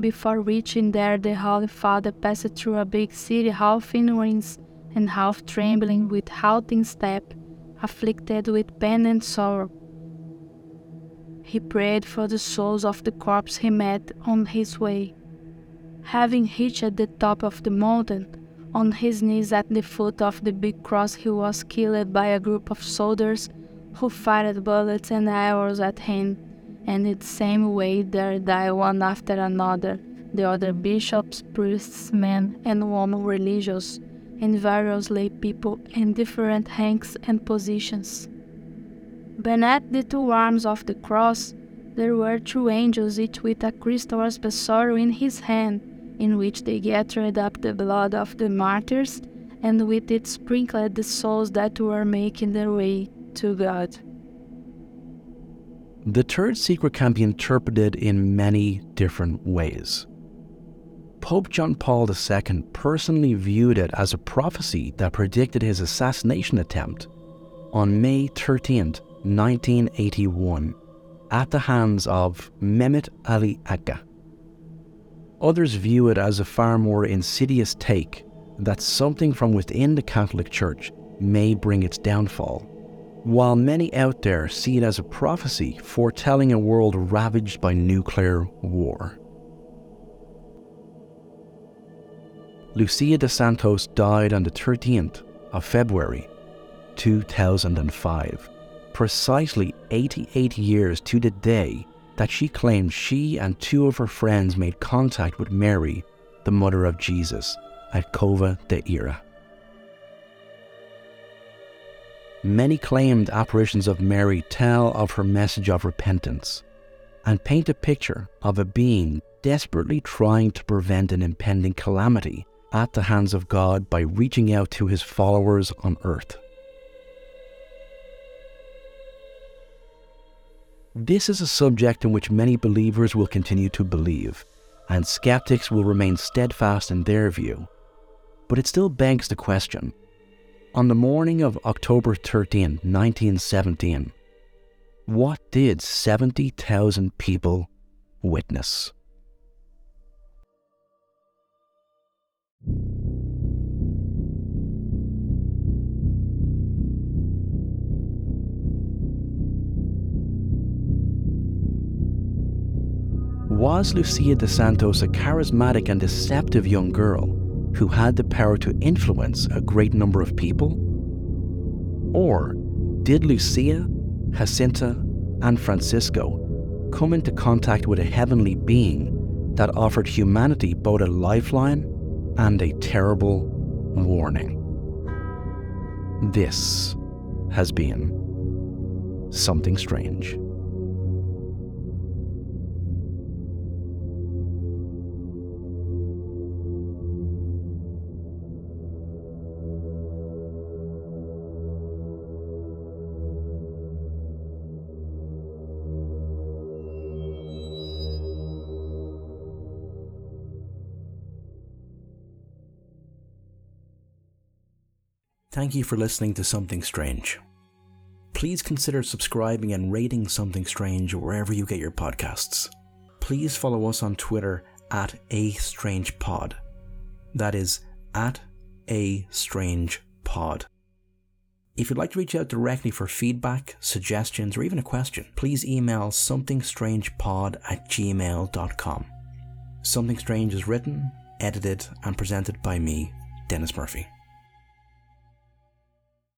Before 0.00 0.40
reaching 0.40 0.92
there, 0.92 1.18
the 1.18 1.34
Holy 1.34 1.66
Father 1.66 2.12
passed 2.12 2.54
through 2.54 2.78
a 2.78 2.84
big 2.84 3.12
city, 3.12 3.48
half 3.48 3.96
in 3.96 4.16
ruins 4.16 4.56
and 4.94 5.10
half 5.10 5.44
trembling 5.44 6.06
with 6.06 6.28
halting 6.28 6.84
step, 6.84 7.34
afflicted 7.82 8.46
with 8.46 8.78
pain 8.78 9.06
and 9.06 9.24
sorrow. 9.24 9.72
He 11.42 11.58
prayed 11.58 12.04
for 12.04 12.28
the 12.28 12.38
souls 12.38 12.84
of 12.84 13.02
the 13.02 13.10
corpses 13.10 13.58
he 13.58 13.70
met 13.70 14.12
on 14.24 14.46
his 14.46 14.78
way. 14.78 15.16
Having 16.04 16.48
reached 16.56 16.96
the 16.96 17.08
top 17.18 17.42
of 17.42 17.64
the 17.64 17.70
mountain, 17.70 18.26
on 18.72 18.92
his 18.92 19.20
knees 19.20 19.52
at 19.52 19.68
the 19.68 19.82
foot 19.82 20.22
of 20.22 20.44
the 20.44 20.52
big 20.52 20.84
cross, 20.84 21.14
he 21.14 21.28
was 21.28 21.64
killed 21.64 22.12
by 22.12 22.26
a 22.26 22.38
group 22.38 22.70
of 22.70 22.80
soldiers 22.80 23.48
who 23.94 24.08
fired 24.08 24.62
bullets 24.62 25.10
and 25.10 25.28
arrows 25.28 25.80
at 25.80 25.98
him 25.98 26.36
and 26.88 27.06
in 27.06 27.18
the 27.18 27.24
same 27.24 27.74
way 27.74 28.02
there 28.02 28.38
die 28.38 28.72
one 28.72 29.02
after 29.02 29.34
another 29.34 30.00
the 30.32 30.44
other 30.44 30.72
bishops, 30.72 31.42
priests, 31.54 32.12
men 32.12 32.60
and 32.64 32.92
women 32.92 33.22
religious, 33.24 33.98
and 34.40 34.58
various 34.58 35.10
lay 35.10 35.28
people 35.28 35.78
in 35.94 36.12
different 36.12 36.68
ranks 36.78 37.16
and 37.26 37.44
positions. 37.44 38.28
Beneath 39.40 39.90
the 39.90 40.02
two 40.02 40.30
arms 40.30 40.66
of 40.66 40.84
the 40.86 40.94
cross 40.94 41.54
there 41.94 42.16
were 42.16 42.38
two 42.38 42.68
angels, 42.68 43.18
each 43.18 43.42
with 43.42 43.64
a 43.64 43.72
crystal 43.72 44.20
aspersor 44.20 44.96
in 44.96 45.10
his 45.10 45.40
hand, 45.40 45.80
in 46.18 46.36
which 46.36 46.64
they 46.64 46.78
gathered 46.78 47.38
up 47.38 47.60
the 47.60 47.74
blood 47.74 48.14
of 48.14 48.36
the 48.38 48.48
martyrs, 48.48 49.20
and 49.62 49.88
with 49.88 50.10
it 50.10 50.26
sprinkled 50.26 50.94
the 50.94 51.02
souls 51.02 51.50
that 51.52 51.80
were 51.80 52.04
making 52.04 52.52
their 52.52 52.70
way 52.70 53.10
to 53.34 53.54
God. 53.56 53.98
The 56.10 56.22
third 56.22 56.56
secret 56.56 56.94
can 56.94 57.12
be 57.12 57.22
interpreted 57.22 57.94
in 57.94 58.34
many 58.34 58.80
different 58.94 59.46
ways. 59.46 60.06
Pope 61.20 61.50
John 61.50 61.74
Paul 61.74 62.08
II 62.10 62.62
personally 62.72 63.34
viewed 63.34 63.76
it 63.76 63.90
as 63.92 64.14
a 64.14 64.18
prophecy 64.18 64.94
that 64.96 65.12
predicted 65.12 65.60
his 65.60 65.80
assassination 65.80 66.56
attempt 66.56 67.08
on 67.74 68.00
May 68.00 68.28
13, 68.28 68.94
1981, 69.22 70.74
at 71.30 71.50
the 71.50 71.58
hands 71.58 72.06
of 72.06 72.50
Mehmet 72.58 73.10
Ali 73.26 73.60
Agca. 73.64 74.00
Others 75.42 75.74
view 75.74 76.08
it 76.08 76.16
as 76.16 76.40
a 76.40 76.44
far 76.46 76.78
more 76.78 77.04
insidious 77.04 77.74
take 77.78 78.24
that 78.60 78.80
something 78.80 79.34
from 79.34 79.52
within 79.52 79.94
the 79.94 80.00
Catholic 80.00 80.48
Church 80.48 80.90
may 81.20 81.52
bring 81.52 81.82
its 81.82 81.98
downfall 81.98 82.77
while 83.28 83.54
many 83.54 83.92
out 83.94 84.22
there 84.22 84.48
see 84.48 84.78
it 84.78 84.82
as 84.82 84.98
a 84.98 85.02
prophecy 85.02 85.78
foretelling 85.82 86.50
a 86.50 86.58
world 86.58 86.94
ravaged 87.12 87.60
by 87.60 87.74
nuclear 87.74 88.46
war. 88.62 89.18
Lucia 92.74 93.18
de 93.18 93.28
Santos 93.28 93.86
died 93.88 94.32
on 94.32 94.42
the 94.42 94.50
13th 94.50 95.22
of 95.52 95.62
February 95.62 96.26
2005, 96.96 98.48
precisely 98.94 99.74
88 99.90 100.56
years 100.56 100.98
to 101.02 101.20
the 101.20 101.30
day 101.30 101.86
that 102.16 102.30
she 102.30 102.48
claimed 102.48 102.94
she 102.94 103.38
and 103.38 103.60
two 103.60 103.86
of 103.86 103.98
her 103.98 104.06
friends 104.06 104.56
made 104.56 104.80
contact 104.80 105.38
with 105.38 105.50
Mary, 105.50 106.02
the 106.44 106.50
mother 106.50 106.86
of 106.86 106.96
Jesus, 106.96 107.54
at 107.92 108.10
Cova 108.14 108.58
da 108.68 108.80
Iria. 108.88 109.20
Many 112.44 112.78
claimed 112.78 113.30
apparitions 113.30 113.88
of 113.88 114.00
Mary 114.00 114.42
tell 114.48 114.92
of 114.92 115.10
her 115.12 115.24
message 115.24 115.68
of 115.68 115.84
repentance 115.84 116.62
and 117.26 117.42
paint 117.42 117.68
a 117.68 117.74
picture 117.74 118.28
of 118.42 118.58
a 118.58 118.64
being 118.64 119.20
desperately 119.42 120.00
trying 120.00 120.52
to 120.52 120.64
prevent 120.64 121.10
an 121.10 121.20
impending 121.20 121.74
calamity 121.74 122.46
at 122.72 122.92
the 122.92 123.02
hands 123.02 123.34
of 123.34 123.48
God 123.48 123.90
by 123.90 124.00
reaching 124.00 124.52
out 124.52 124.70
to 124.72 124.86
his 124.86 125.02
followers 125.02 125.72
on 125.80 125.96
earth. 126.04 126.36
This 130.94 131.28
is 131.28 131.40
a 131.40 131.46
subject 131.46 132.04
in 132.04 132.12
which 132.12 132.30
many 132.30 132.56
believers 132.56 133.16
will 133.16 133.26
continue 133.26 133.68
to 133.70 133.84
believe, 133.84 134.44
and 134.88 135.06
skeptics 135.06 135.70
will 135.70 135.84
remain 135.84 136.16
steadfast 136.16 136.90
in 136.90 137.02
their 137.02 137.30
view. 137.30 137.66
But 138.48 138.58
it 138.58 138.66
still 138.66 138.88
begs 138.88 139.28
the 139.28 139.36
question 139.36 139.92
on 140.78 140.86
the 140.86 140.94
morning 140.94 141.42
of 141.42 141.58
October 141.64 142.14
13, 142.14 142.78
1917, 142.84 144.12
what 145.06 145.40
did 145.50 145.82
70,000 145.82 147.18
people 147.18 147.68
witness? 148.22 148.92
Was 163.50 163.94
Lucia 163.94 164.36
de 164.36 164.46
Santos 164.46 165.02
a 165.02 165.08
charismatic 165.08 165.88
and 165.88 165.98
deceptive 165.98 166.68
young 166.68 166.92
girl 166.92 167.37
who 167.78 167.86
had 167.86 168.16
the 168.16 168.24
power 168.24 168.56
to 168.56 168.76
influence 168.80 169.46
a 169.46 169.60
great 169.60 169.94
number 169.94 170.20
of 170.20 170.34
people? 170.34 170.76
Or 172.12 172.54
did 173.04 173.24
Lucia, 173.24 173.86
Jacinta, 174.30 175.00
and 175.42 175.60
Francisco 175.60 176.90
come 176.92 177.12
into 177.12 177.30
contact 177.30 177.86
with 177.86 178.00
a 178.00 178.04
heavenly 178.04 178.56
being 178.56 179.54
that 179.54 179.76
offered 179.76 180.08
humanity 180.08 180.74
both 180.74 181.02
a 181.02 181.06
lifeline 181.06 181.84
and 182.36 182.60
a 182.60 182.72
terrible 182.80 183.46
warning? 183.94 184.56
This 186.32 186.96
has 187.52 187.70
been 187.70 189.28
something 189.30 189.78
strange. 189.78 190.36
Thank 215.58 215.74
you 215.74 215.82
for 215.82 215.96
listening 215.96 216.34
to 216.34 216.44
Something 216.44 216.84
Strange. 216.84 217.40
Please 218.32 218.62
consider 218.62 219.02
subscribing 219.02 219.72
and 219.72 219.92
rating 219.92 220.28
Something 220.28 220.64
Strange 220.64 221.14
wherever 221.14 221.52
you 221.52 221.66
get 221.66 221.80
your 221.80 221.90
podcasts. 221.90 222.70
Please 223.18 223.56
follow 223.56 223.88
us 223.88 224.04
on 224.04 224.14
Twitter 224.14 224.62
at 224.92 225.18
A 225.32 225.50
Strange 225.54 226.16
Pod. 226.20 226.56
That 227.34 227.56
is 227.56 227.80
at 228.14 228.40
A 228.88 229.26
Strange 229.30 230.00
Pod. 230.22 230.64
If 231.76 231.90
you'd 231.90 231.98
like 231.98 232.12
to 232.12 232.20
reach 232.20 232.36
out 232.36 232.48
directly 232.48 232.92
for 232.92 233.08
feedback, 233.08 233.74
suggestions, 233.80 234.56
or 234.56 234.62
even 234.62 234.78
a 234.78 234.82
question, 234.82 235.26
please 235.34 235.66
email 235.66 236.10
somethingstrangepod 236.10 237.56
at 237.68 237.90
gmail.com. 237.90 239.04
Something 239.82 240.18
Strange 240.18 240.54
is 240.54 240.68
written, 240.68 241.10
edited, 241.40 241.84
and 242.04 242.16
presented 242.16 242.62
by 242.62 242.78
me, 242.78 243.12
Dennis 243.48 243.76
Murphy. 243.76 244.06